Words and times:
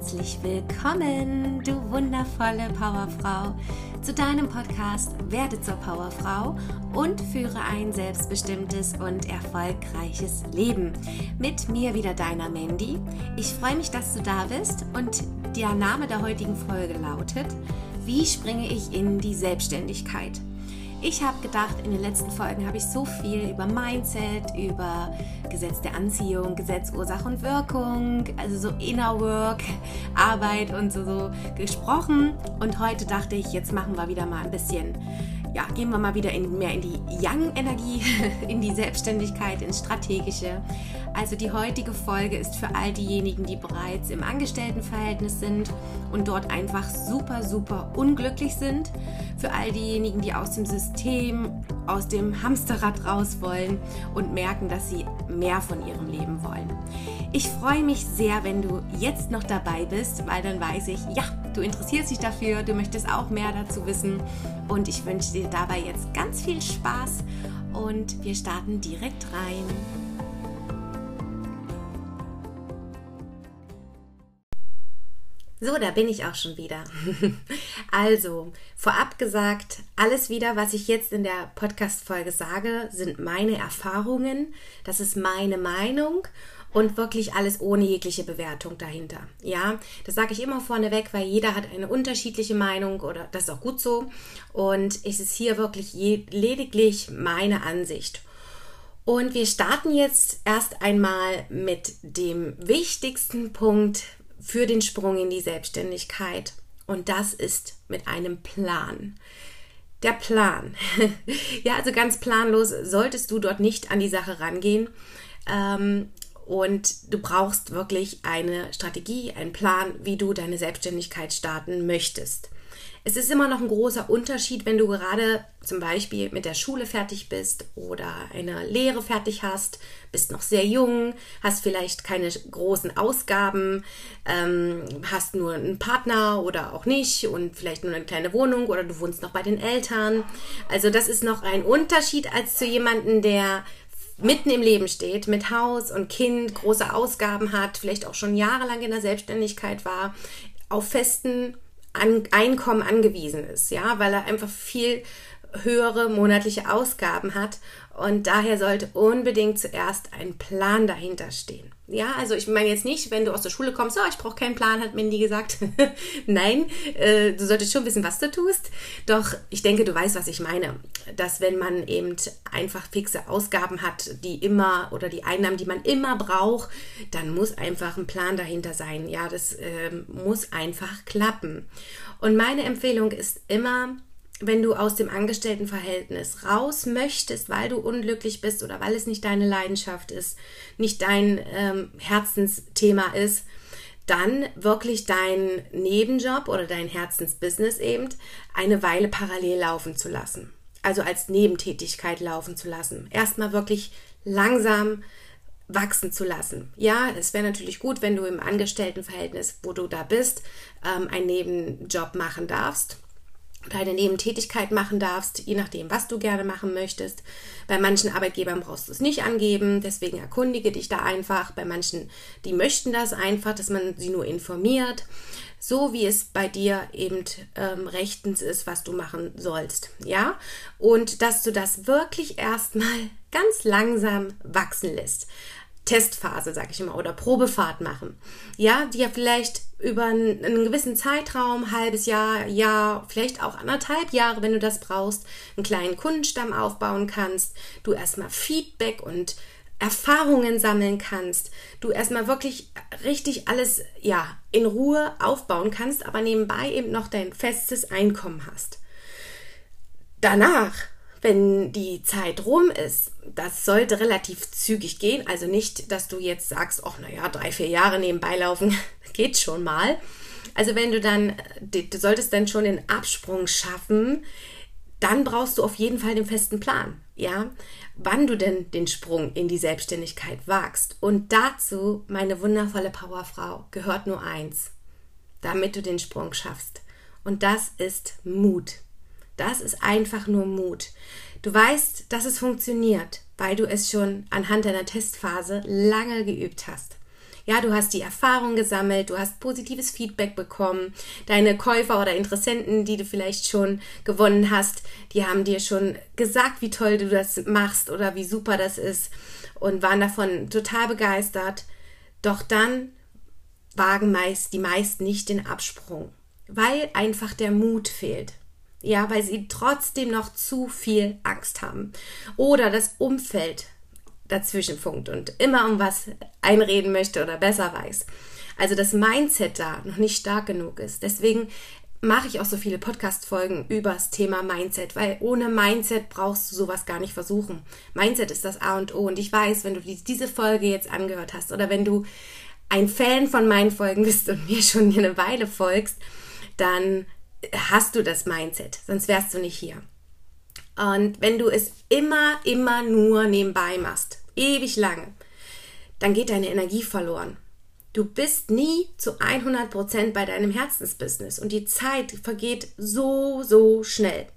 herzlich 0.00 0.38
willkommen, 0.40 1.62
du 1.62 1.74
wundervolle 1.90 2.70
Powerfrau, 2.72 3.54
zu 4.00 4.14
deinem 4.14 4.48
Podcast 4.48 5.12
Werde 5.28 5.60
zur 5.60 5.74
Powerfrau 5.74 6.56
und 6.94 7.20
führe 7.20 7.60
ein 7.70 7.92
selbstbestimmtes 7.92 8.94
und 8.94 9.28
erfolgreiches 9.28 10.44
Leben. 10.54 10.94
Mit 11.38 11.68
mir 11.68 11.92
wieder 11.92 12.14
deiner 12.14 12.48
Mandy. 12.48 12.98
Ich 13.36 13.48
freue 13.48 13.76
mich, 13.76 13.90
dass 13.90 14.14
du 14.14 14.22
da 14.22 14.46
bist 14.46 14.86
und 14.94 15.22
der 15.54 15.74
Name 15.74 16.06
der 16.06 16.22
heutigen 16.22 16.56
Folge 16.56 16.94
lautet, 16.94 17.48
wie 18.06 18.24
springe 18.24 18.72
ich 18.72 18.94
in 18.94 19.18
die 19.18 19.34
Selbstständigkeit? 19.34 20.40
Ich 21.02 21.22
habe 21.22 21.40
gedacht, 21.40 21.76
in 21.82 21.92
den 21.92 22.02
letzten 22.02 22.30
Folgen 22.30 22.66
habe 22.66 22.76
ich 22.76 22.84
so 22.84 23.06
viel 23.06 23.48
über 23.48 23.64
Mindset, 23.64 24.54
über 24.54 25.10
Gesetz 25.48 25.80
der 25.80 25.94
Anziehung, 25.94 26.54
Gesetz 26.54 26.92
Ursache 26.92 27.24
und 27.26 27.40
Wirkung, 27.40 28.24
also 28.36 28.68
so 28.68 28.76
Inner 28.76 29.18
Work, 29.18 29.62
Arbeit 30.14 30.74
und 30.74 30.92
so, 30.92 31.02
so 31.04 31.30
gesprochen. 31.56 32.34
Und 32.60 32.78
heute 32.78 33.06
dachte 33.06 33.34
ich, 33.34 33.50
jetzt 33.54 33.72
machen 33.72 33.96
wir 33.96 34.08
wieder 34.08 34.26
mal 34.26 34.44
ein 34.44 34.50
bisschen 34.50 34.94
ja, 35.54 35.64
gehen 35.74 35.90
wir 35.90 35.98
mal 35.98 36.14
wieder 36.14 36.30
in, 36.32 36.58
mehr 36.58 36.72
in 36.72 36.80
die 36.80 36.98
Young-Energie, 37.20 38.02
in 38.48 38.60
die 38.60 38.72
Selbstständigkeit, 38.72 39.62
ins 39.62 39.80
Strategische. 39.80 40.60
Also 41.12 41.34
die 41.34 41.50
heutige 41.50 41.92
Folge 41.92 42.36
ist 42.36 42.54
für 42.56 42.74
all 42.74 42.92
diejenigen, 42.92 43.44
die 43.44 43.56
bereits 43.56 44.10
im 44.10 44.22
Angestelltenverhältnis 44.22 45.40
sind 45.40 45.70
und 46.12 46.28
dort 46.28 46.52
einfach 46.52 46.88
super, 46.88 47.42
super 47.42 47.92
unglücklich 47.96 48.54
sind. 48.54 48.90
Für 49.36 49.52
all 49.52 49.72
diejenigen, 49.72 50.20
die 50.20 50.34
aus 50.34 50.52
dem 50.52 50.66
System, 50.66 51.64
aus 51.86 52.06
dem 52.06 52.42
Hamsterrad 52.42 53.04
raus 53.04 53.38
wollen 53.40 53.78
und 54.14 54.32
merken, 54.32 54.68
dass 54.68 54.90
sie 54.90 55.04
mehr 55.28 55.60
von 55.60 55.86
ihrem 55.86 56.08
Leben 56.08 56.42
wollen. 56.44 56.70
Ich 57.32 57.48
freue 57.48 57.82
mich 57.82 58.06
sehr, 58.06 58.44
wenn 58.44 58.62
du 58.62 58.82
jetzt 58.98 59.30
noch 59.30 59.42
dabei 59.42 59.86
bist, 59.86 60.26
weil 60.26 60.42
dann 60.42 60.60
weiß 60.60 60.88
ich, 60.88 61.00
ja, 61.14 61.24
du 61.54 61.62
interessierst 61.62 62.10
dich 62.10 62.18
dafür, 62.18 62.62
du 62.62 62.74
möchtest 62.74 63.08
auch 63.08 63.30
mehr 63.30 63.52
dazu 63.52 63.86
wissen 63.86 64.22
und 64.68 64.88
ich 64.88 65.04
wünsche 65.04 65.32
dir 65.32 65.48
dabei 65.48 65.80
jetzt 65.80 66.12
ganz 66.14 66.42
viel 66.42 66.60
Spaß 66.60 67.24
und 67.72 68.22
wir 68.22 68.34
starten 68.34 68.80
direkt 68.80 69.26
rein. 69.32 69.64
So, 75.62 75.76
da 75.76 75.90
bin 75.90 76.08
ich 76.08 76.24
auch 76.24 76.34
schon 76.34 76.56
wieder. 76.56 76.84
Also, 77.92 78.52
vorab 78.76 79.18
gesagt, 79.18 79.82
alles 79.96 80.30
wieder, 80.30 80.54
was 80.54 80.74
ich 80.74 80.86
jetzt 80.86 81.12
in 81.12 81.24
der 81.24 81.50
Podcast-Folge 81.56 82.30
sage, 82.30 82.88
sind 82.92 83.18
meine 83.18 83.58
Erfahrungen. 83.58 84.54
Das 84.84 85.00
ist 85.00 85.16
meine 85.16 85.58
Meinung 85.58 86.22
und 86.72 86.96
wirklich 86.96 87.34
alles 87.34 87.60
ohne 87.60 87.84
jegliche 87.84 88.24
Bewertung 88.24 88.78
dahinter. 88.78 89.20
Ja, 89.42 89.80
das 90.04 90.14
sage 90.14 90.32
ich 90.32 90.42
immer 90.42 90.60
vorneweg, 90.60 91.12
weil 91.12 91.26
jeder 91.26 91.54
hat 91.54 91.64
eine 91.74 91.88
unterschiedliche 91.88 92.54
Meinung 92.54 93.00
oder 93.00 93.28
das 93.32 93.44
ist 93.44 93.50
auch 93.50 93.60
gut 93.60 93.80
so. 93.80 94.10
Und 94.52 95.00
es 95.04 95.20
ist 95.20 95.34
hier 95.34 95.56
wirklich 95.56 95.92
lediglich 95.94 97.10
meine 97.10 97.62
Ansicht. 97.62 98.22
Und 99.04 99.34
wir 99.34 99.46
starten 99.46 99.92
jetzt 99.92 100.40
erst 100.44 100.82
einmal 100.82 101.46
mit 101.48 101.94
dem 102.02 102.54
wichtigsten 102.58 103.52
Punkt 103.52 104.04
für 104.40 104.66
den 104.66 104.82
Sprung 104.82 105.18
in 105.18 105.30
die 105.30 105.40
Selbstständigkeit. 105.40 106.52
Und 106.86 107.08
das 107.08 107.34
ist 107.34 107.78
mit 107.88 108.06
einem 108.06 108.42
Plan. 108.42 109.18
Der 110.02 110.12
Plan. 110.12 110.74
ja, 111.64 111.76
also 111.76 111.92
ganz 111.92 112.20
planlos 112.20 112.72
solltest 112.84 113.30
du 113.30 113.38
dort 113.38 113.60
nicht 113.60 113.90
an 113.90 114.00
die 114.00 114.08
Sache 114.08 114.40
rangehen. 114.40 114.88
Ähm, 115.46 116.10
und 116.50 117.12
du 117.12 117.18
brauchst 117.20 117.70
wirklich 117.70 118.18
eine 118.24 118.74
Strategie, 118.74 119.32
einen 119.36 119.52
Plan, 119.52 119.92
wie 120.02 120.16
du 120.16 120.32
deine 120.32 120.58
Selbstständigkeit 120.58 121.32
starten 121.32 121.86
möchtest. 121.86 122.50
Es 123.04 123.16
ist 123.16 123.30
immer 123.30 123.46
noch 123.48 123.60
ein 123.60 123.68
großer 123.68 124.10
Unterschied, 124.10 124.66
wenn 124.66 124.76
du 124.76 124.88
gerade 124.88 125.44
zum 125.62 125.78
Beispiel 125.78 126.28
mit 126.30 126.44
der 126.44 126.54
Schule 126.54 126.86
fertig 126.86 127.28
bist 127.28 127.64
oder 127.74 128.12
eine 128.34 128.66
Lehre 128.66 129.00
fertig 129.00 129.42
hast, 129.42 129.78
bist 130.12 130.32
noch 130.32 130.42
sehr 130.42 130.66
jung, 130.66 131.14
hast 131.42 131.62
vielleicht 131.62 132.04
keine 132.04 132.28
großen 132.28 132.96
Ausgaben, 132.96 133.84
ähm, 134.26 134.82
hast 135.10 135.34
nur 135.34 135.54
einen 135.54 135.78
Partner 135.78 136.42
oder 136.42 136.74
auch 136.74 136.84
nicht 136.84 137.26
und 137.26 137.56
vielleicht 137.56 137.84
nur 137.84 137.94
eine 137.94 138.04
kleine 138.04 138.32
Wohnung 138.32 138.66
oder 138.66 138.84
du 138.84 138.98
wohnst 139.00 139.22
noch 139.22 139.30
bei 139.30 139.42
den 139.42 139.60
Eltern. 139.60 140.24
Also 140.68 140.90
das 140.90 141.08
ist 141.08 141.24
noch 141.24 141.42
ein 141.42 141.62
Unterschied 141.62 142.32
als 142.34 142.56
zu 142.56 142.66
jemandem, 142.66 143.22
der 143.22 143.64
mitten 144.22 144.50
im 144.50 144.62
Leben 144.62 144.88
steht, 144.88 145.26
mit 145.26 145.50
Haus 145.50 145.90
und 145.90 146.08
Kind, 146.08 146.54
große 146.54 146.92
Ausgaben 146.92 147.52
hat, 147.52 147.78
vielleicht 147.78 148.06
auch 148.06 148.14
schon 148.14 148.36
jahrelang 148.36 148.82
in 148.82 148.90
der 148.90 149.00
Selbstständigkeit 149.00 149.84
war, 149.84 150.14
auf 150.68 150.88
festen 150.88 151.56
An 151.92 152.22
Einkommen 152.30 152.82
angewiesen 152.82 153.44
ist, 153.44 153.70
ja, 153.70 153.98
weil 153.98 154.12
er 154.12 154.26
einfach 154.26 154.48
viel 154.48 155.02
höhere 155.62 156.08
monatliche 156.08 156.70
Ausgaben 156.70 157.34
hat 157.34 157.58
und 157.96 158.26
daher 158.26 158.56
sollte 158.56 158.88
unbedingt 158.94 159.58
zuerst 159.58 160.10
ein 160.18 160.38
Plan 160.38 160.86
dahinter 160.86 161.30
stehen. 161.30 161.72
Ja, 161.92 162.14
also 162.16 162.34
ich 162.34 162.46
meine 162.46 162.68
jetzt 162.68 162.84
nicht, 162.84 163.10
wenn 163.10 163.24
du 163.24 163.34
aus 163.34 163.42
der 163.42 163.50
Schule 163.50 163.72
kommst, 163.72 163.98
oh, 163.98 164.08
ich 164.08 164.16
brauche 164.16 164.36
keinen 164.36 164.54
Plan, 164.54 164.80
hat 164.80 164.94
Mindy 164.94 165.18
gesagt. 165.18 165.58
Nein, 166.26 166.66
äh, 166.94 167.32
du 167.32 167.44
solltest 167.44 167.72
schon 167.72 167.84
wissen, 167.84 168.04
was 168.04 168.20
du 168.20 168.30
tust. 168.30 168.70
Doch 169.06 169.34
ich 169.48 169.62
denke, 169.62 169.84
du 169.84 169.92
weißt, 169.92 170.14
was 170.14 170.28
ich 170.28 170.38
meine. 170.38 170.76
Dass 171.16 171.40
wenn 171.40 171.58
man 171.58 171.88
eben 171.88 172.14
einfach 172.52 172.86
fixe 172.92 173.28
Ausgaben 173.28 173.82
hat, 173.82 174.22
die 174.22 174.36
immer 174.36 174.88
oder 174.92 175.08
die 175.08 175.24
Einnahmen, 175.24 175.56
die 175.56 175.64
man 175.64 175.82
immer 175.82 176.16
braucht, 176.16 176.70
dann 177.10 177.34
muss 177.34 177.58
einfach 177.58 177.96
ein 177.96 178.06
Plan 178.06 178.36
dahinter 178.36 178.72
sein. 178.72 179.08
Ja, 179.08 179.28
das 179.28 179.54
äh, 179.54 179.90
muss 180.06 180.52
einfach 180.52 181.04
klappen. 181.06 181.68
Und 182.20 182.36
meine 182.36 182.62
Empfehlung 182.62 183.10
ist 183.10 183.40
immer, 183.48 183.96
wenn 184.40 184.62
du 184.62 184.74
aus 184.74 184.94
dem 184.94 185.10
Angestelltenverhältnis 185.10 186.44
raus 186.44 186.86
möchtest, 186.86 187.50
weil 187.50 187.68
du 187.68 187.76
unglücklich 187.76 188.40
bist 188.40 188.62
oder 188.62 188.80
weil 188.80 188.94
es 188.94 189.06
nicht 189.06 189.24
deine 189.24 189.46
Leidenschaft 189.46 190.10
ist, 190.10 190.38
nicht 190.78 191.02
dein 191.02 191.38
ähm, 191.52 191.92
Herzensthema 191.98 193.12
ist, 193.14 193.44
dann 194.06 194.46
wirklich 194.56 195.04
deinen 195.04 195.62
Nebenjob 195.72 196.48
oder 196.48 196.66
dein 196.66 196.88
Herzensbusiness 196.88 197.78
eben 197.78 198.08
eine 198.54 198.82
Weile 198.82 199.08
parallel 199.08 199.58
laufen 199.60 199.94
zu 199.94 200.08
lassen. 200.08 200.52
Also 200.82 201.02
als 201.02 201.28
Nebentätigkeit 201.28 202.20
laufen 202.20 202.56
zu 202.56 202.68
lassen. 202.68 203.08
Erstmal 203.10 203.52
wirklich 203.52 203.92
langsam 204.24 205.04
wachsen 205.68 206.12
zu 206.12 206.24
lassen. 206.24 206.72
Ja, 206.76 207.10
es 207.16 207.34
wäre 207.34 207.44
natürlich 207.44 207.78
gut, 207.78 208.00
wenn 208.00 208.16
du 208.16 208.24
im 208.24 208.40
Angestelltenverhältnis, 208.40 209.58
wo 209.62 209.74
du 209.74 209.86
da 209.86 210.02
bist, 210.02 210.42
ähm, 210.84 211.06
einen 211.08 211.26
Nebenjob 211.26 212.14
machen 212.14 212.46
darfst 212.46 212.96
deine 213.68 213.92
Nebentätigkeit 213.92 214.70
machen 214.70 214.98
darfst, 214.98 215.40
je 215.40 215.54
nachdem, 215.54 215.90
was 215.90 216.08
du 216.08 216.18
gerne 216.18 216.44
machen 216.44 216.72
möchtest. 216.72 217.22
Bei 217.68 217.78
manchen 217.78 218.10
Arbeitgebern 218.10 218.60
brauchst 218.60 218.88
du 218.88 218.92
es 218.92 219.00
nicht 219.00 219.22
angeben, 219.22 219.82
deswegen 219.82 220.18
erkundige 220.18 220.72
dich 220.72 220.88
da 220.88 220.98
einfach. 221.00 221.50
Bei 221.52 221.64
manchen, 221.64 222.10
die 222.44 222.54
möchten 222.54 222.92
das 222.92 223.12
einfach, 223.12 223.54
dass 223.54 223.68
man 223.68 223.94
sie 223.98 224.08
nur 224.08 224.24
informiert, 224.24 225.04
so 225.58 225.92
wie 225.92 226.06
es 226.06 226.24
bei 226.24 226.48
dir 226.48 226.88
eben 226.94 227.22
ähm, 227.54 227.86
rechtens 227.86 228.40
ist, 228.40 228.66
was 228.66 228.82
du 228.82 228.92
machen 228.92 229.32
sollst. 229.36 229.90
Ja, 230.04 230.38
und 230.78 231.20
dass 231.20 231.42
du 231.42 231.52
das 231.52 231.86
wirklich 231.86 232.38
erstmal 232.38 233.10
ganz 233.30 233.64
langsam 233.64 234.28
wachsen 234.42 234.94
lässt. 234.94 235.28
Testphase, 235.84 236.52
sag 236.52 236.70
ich 236.70 236.80
immer, 236.80 236.94
oder 236.94 237.12
Probefahrt 237.12 237.80
machen. 237.80 238.16
Ja, 238.56 238.86
die 238.86 238.98
ja 238.98 239.08
vielleicht 239.12 239.62
über 239.78 240.04
einen, 240.04 240.44
einen, 240.44 240.64
gewissen 240.64 240.94
Zeitraum, 240.94 241.72
halbes 241.72 242.06
Jahr, 242.06 242.46
Jahr, 242.46 243.06
vielleicht 243.08 243.42
auch 243.42 243.58
anderthalb 243.58 244.12
Jahre, 244.12 244.42
wenn 244.42 244.52
du 244.52 244.58
das 244.58 244.78
brauchst, 244.78 245.26
einen 245.56 245.64
kleinen 245.64 245.96
Kundenstamm 245.96 246.52
aufbauen 246.52 247.06
kannst, 247.06 247.56
du 247.82 247.92
erstmal 247.92 248.30
Feedback 248.30 249.02
und 249.02 249.36
Erfahrungen 249.78 250.58
sammeln 250.58 250.98
kannst, 250.98 251.50
du 251.80 251.90
erstmal 251.90 252.26
wirklich 252.26 252.70
richtig 253.02 253.48
alles, 253.48 253.82
ja, 254.00 254.36
in 254.52 254.66
Ruhe 254.66 255.14
aufbauen 255.18 255.70
kannst, 255.70 256.04
aber 256.04 256.20
nebenbei 256.20 256.70
eben 256.70 256.92
noch 256.92 257.08
dein 257.08 257.32
festes 257.32 257.90
Einkommen 257.90 258.46
hast. 258.46 258.78
Danach 260.20 260.74
wenn 261.22 261.72
die 261.72 262.02
Zeit 262.02 262.46
rum 262.46 262.70
ist, 262.70 263.12
das 263.34 263.64
sollte 263.64 264.00
relativ 264.00 264.50
zügig 264.50 264.98
gehen. 264.98 265.26
Also 265.26 265.46
nicht, 265.46 265.92
dass 265.92 266.08
du 266.08 266.18
jetzt 266.18 266.48
sagst, 266.48 266.82
ach 266.84 266.98
naja, 266.98 267.28
drei, 267.28 267.52
vier 267.52 267.68
Jahre 267.68 267.98
nebenbei 267.98 268.36
laufen, 268.36 268.76
geht 269.12 269.36
schon 269.36 269.62
mal. 269.62 269.98
Also 270.54 270.74
wenn 270.74 270.92
du 270.92 271.00
dann, 271.00 271.34
du 271.60 271.98
solltest 271.98 272.32
dann 272.32 272.48
schon 272.48 272.64
den 272.64 272.88
Absprung 272.88 273.46
schaffen, 273.46 274.24
dann 274.98 275.24
brauchst 275.24 275.58
du 275.58 275.64
auf 275.64 275.76
jeden 275.76 275.98
Fall 275.98 276.14
den 276.14 276.26
festen 276.26 276.60
Plan, 276.60 277.00
ja, 277.16 277.50
wann 277.96 278.26
du 278.26 278.36
denn 278.36 278.70
den 278.70 278.86
Sprung 278.86 279.32
in 279.32 279.48
die 279.48 279.58
Selbstständigkeit 279.58 280.46
wagst. 280.46 280.96
Und 281.00 281.32
dazu, 281.32 282.04
meine 282.08 282.40
wundervolle 282.40 282.90
Powerfrau, 282.90 283.66
gehört 283.70 284.06
nur 284.06 284.22
eins, 284.22 284.72
damit 285.40 285.76
du 285.76 285.82
den 285.82 285.98
Sprung 285.98 286.34
schaffst. 286.34 286.82
Und 287.24 287.42
das 287.42 287.72
ist 287.78 288.14
Mut. 288.24 288.76
Das 289.40 289.62
ist 289.62 289.82
einfach 289.82 290.26
nur 290.26 290.44
Mut. 290.44 290.90
Du 291.40 291.54
weißt, 291.54 292.12
dass 292.12 292.26
es 292.26 292.38
funktioniert, 292.38 293.22
weil 293.38 293.56
du 293.56 293.64
es 293.64 293.90
schon 293.90 294.26
anhand 294.28 294.66
deiner 294.66 294.84
Testphase 294.84 295.62
lange 295.64 296.26
geübt 296.26 296.66
hast. 296.66 296.96
Ja, 297.46 297.62
du 297.62 297.72
hast 297.72 297.94
die 297.94 298.02
Erfahrung 298.02 298.54
gesammelt, 298.54 299.08
du 299.08 299.18
hast 299.18 299.40
positives 299.40 299.90
Feedback 299.92 300.36
bekommen. 300.36 300.92
Deine 301.24 301.56
Käufer 301.56 302.02
oder 302.02 302.14
Interessenten, 302.14 302.84
die 302.84 302.98
du 302.98 303.06
vielleicht 303.06 303.48
schon 303.48 303.80
gewonnen 304.04 304.50
hast, 304.50 304.82
die 305.14 305.24
haben 305.24 305.44
dir 305.44 305.58
schon 305.58 305.96
gesagt, 306.16 306.60
wie 306.60 306.68
toll 306.68 306.98
du 306.98 307.08
das 307.08 307.46
machst 307.46 307.88
oder 307.88 308.14
wie 308.16 308.24
super 308.24 308.58
das 308.58 308.76
ist 308.76 309.10
und 309.58 309.80
waren 309.80 310.00
davon 310.00 310.50
total 310.50 310.86
begeistert. 310.86 311.64
Doch 312.20 312.42
dann 312.42 312.90
wagen 313.74 314.12
meist 314.12 314.52
die 314.52 314.58
meisten 314.58 315.04
nicht 315.04 315.30
den 315.30 315.46
Absprung, 315.46 316.12
weil 316.46 316.90
einfach 316.92 317.32
der 317.32 317.52
Mut 317.52 317.88
fehlt. 317.88 318.34
Ja, 318.82 319.10
weil 319.10 319.22
sie 319.22 319.46
trotzdem 319.48 320.10
noch 320.10 320.34
zu 320.34 320.68
viel 320.68 321.18
Angst 321.22 321.62
haben. 321.62 321.92
Oder 322.36 322.70
das 322.70 322.94
Umfeld 322.98 323.66
dazwischen 324.28 324.78
funkt 324.78 325.08
und 325.08 325.34
immer 325.38 325.68
um 325.68 325.78
was 325.78 326.06
einreden 326.40 326.92
möchte 326.92 327.22
oder 327.22 327.36
besser 327.36 327.74
weiß. 327.74 328.06
Also 328.56 328.74
das 328.74 328.92
Mindset 328.92 329.58
da 329.58 329.82
noch 329.84 329.96
nicht 329.96 330.16
stark 330.16 330.46
genug 330.46 330.80
ist. 330.80 331.02
Deswegen 331.02 331.48
mache 332.02 332.28
ich 332.28 332.40
auch 332.40 332.44
so 332.46 332.56
viele 332.56 332.78
Podcast-Folgen 332.78 333.66
über 333.68 333.92
das 333.92 334.10
Thema 334.10 334.42
Mindset, 334.42 334.96
weil 334.96 335.18
ohne 335.20 335.48
Mindset 335.48 336.08
brauchst 336.08 336.50
du 336.50 336.56
sowas 336.56 336.86
gar 336.86 336.98
nicht 336.98 337.12
versuchen. 337.12 337.62
Mindset 337.92 338.30
ist 338.30 338.44
das 338.44 338.60
A 338.60 338.78
und 338.78 338.94
O. 338.94 339.00
Und 339.00 339.18
ich 339.18 339.30
weiß, 339.30 339.64
wenn 339.64 339.74
du 339.74 339.80
diese 339.80 340.28
Folge 340.28 340.66
jetzt 340.66 340.90
angehört 340.90 341.34
hast 341.34 341.52
oder 341.52 341.68
wenn 341.68 341.84
du 341.84 342.04
ein 342.68 342.88
Fan 342.88 343.26
von 343.26 343.48
meinen 343.48 343.70
Folgen 343.70 344.04
bist 344.04 344.28
und 344.28 344.48
mir 344.48 344.62
schon 344.62 344.96
eine 344.96 345.16
Weile 345.16 345.46
folgst, 345.46 345.98
dann 346.56 347.04
hast 347.54 347.94
du 347.94 348.02
das 348.02 348.26
Mindset, 348.26 348.78
sonst 348.86 349.08
wärst 349.08 349.34
du 349.34 349.38
nicht 349.38 349.56
hier. 349.56 349.82
Und 350.76 351.20
wenn 351.20 351.38
du 351.38 351.48
es 351.48 351.72
immer, 351.88 352.40
immer 352.44 352.82
nur 352.82 353.24
nebenbei 353.24 353.78
machst, 353.78 354.18
ewig 354.36 354.76
lange, 354.76 355.12
dann 355.98 356.14
geht 356.14 356.30
deine 356.30 356.48
Energie 356.48 356.82
verloren. 356.82 357.36
Du 357.92 358.04
bist 358.04 358.50
nie 358.50 358.88
zu 358.96 359.18
100% 359.18 360.12
bei 360.12 360.24
deinem 360.24 360.52
Herzensbusiness 360.52 361.38
und 361.38 361.50
die 361.50 361.64
Zeit 361.64 362.12
vergeht 362.12 362.68
so, 362.76 363.42
so 363.42 363.82
schnell. 363.82 364.28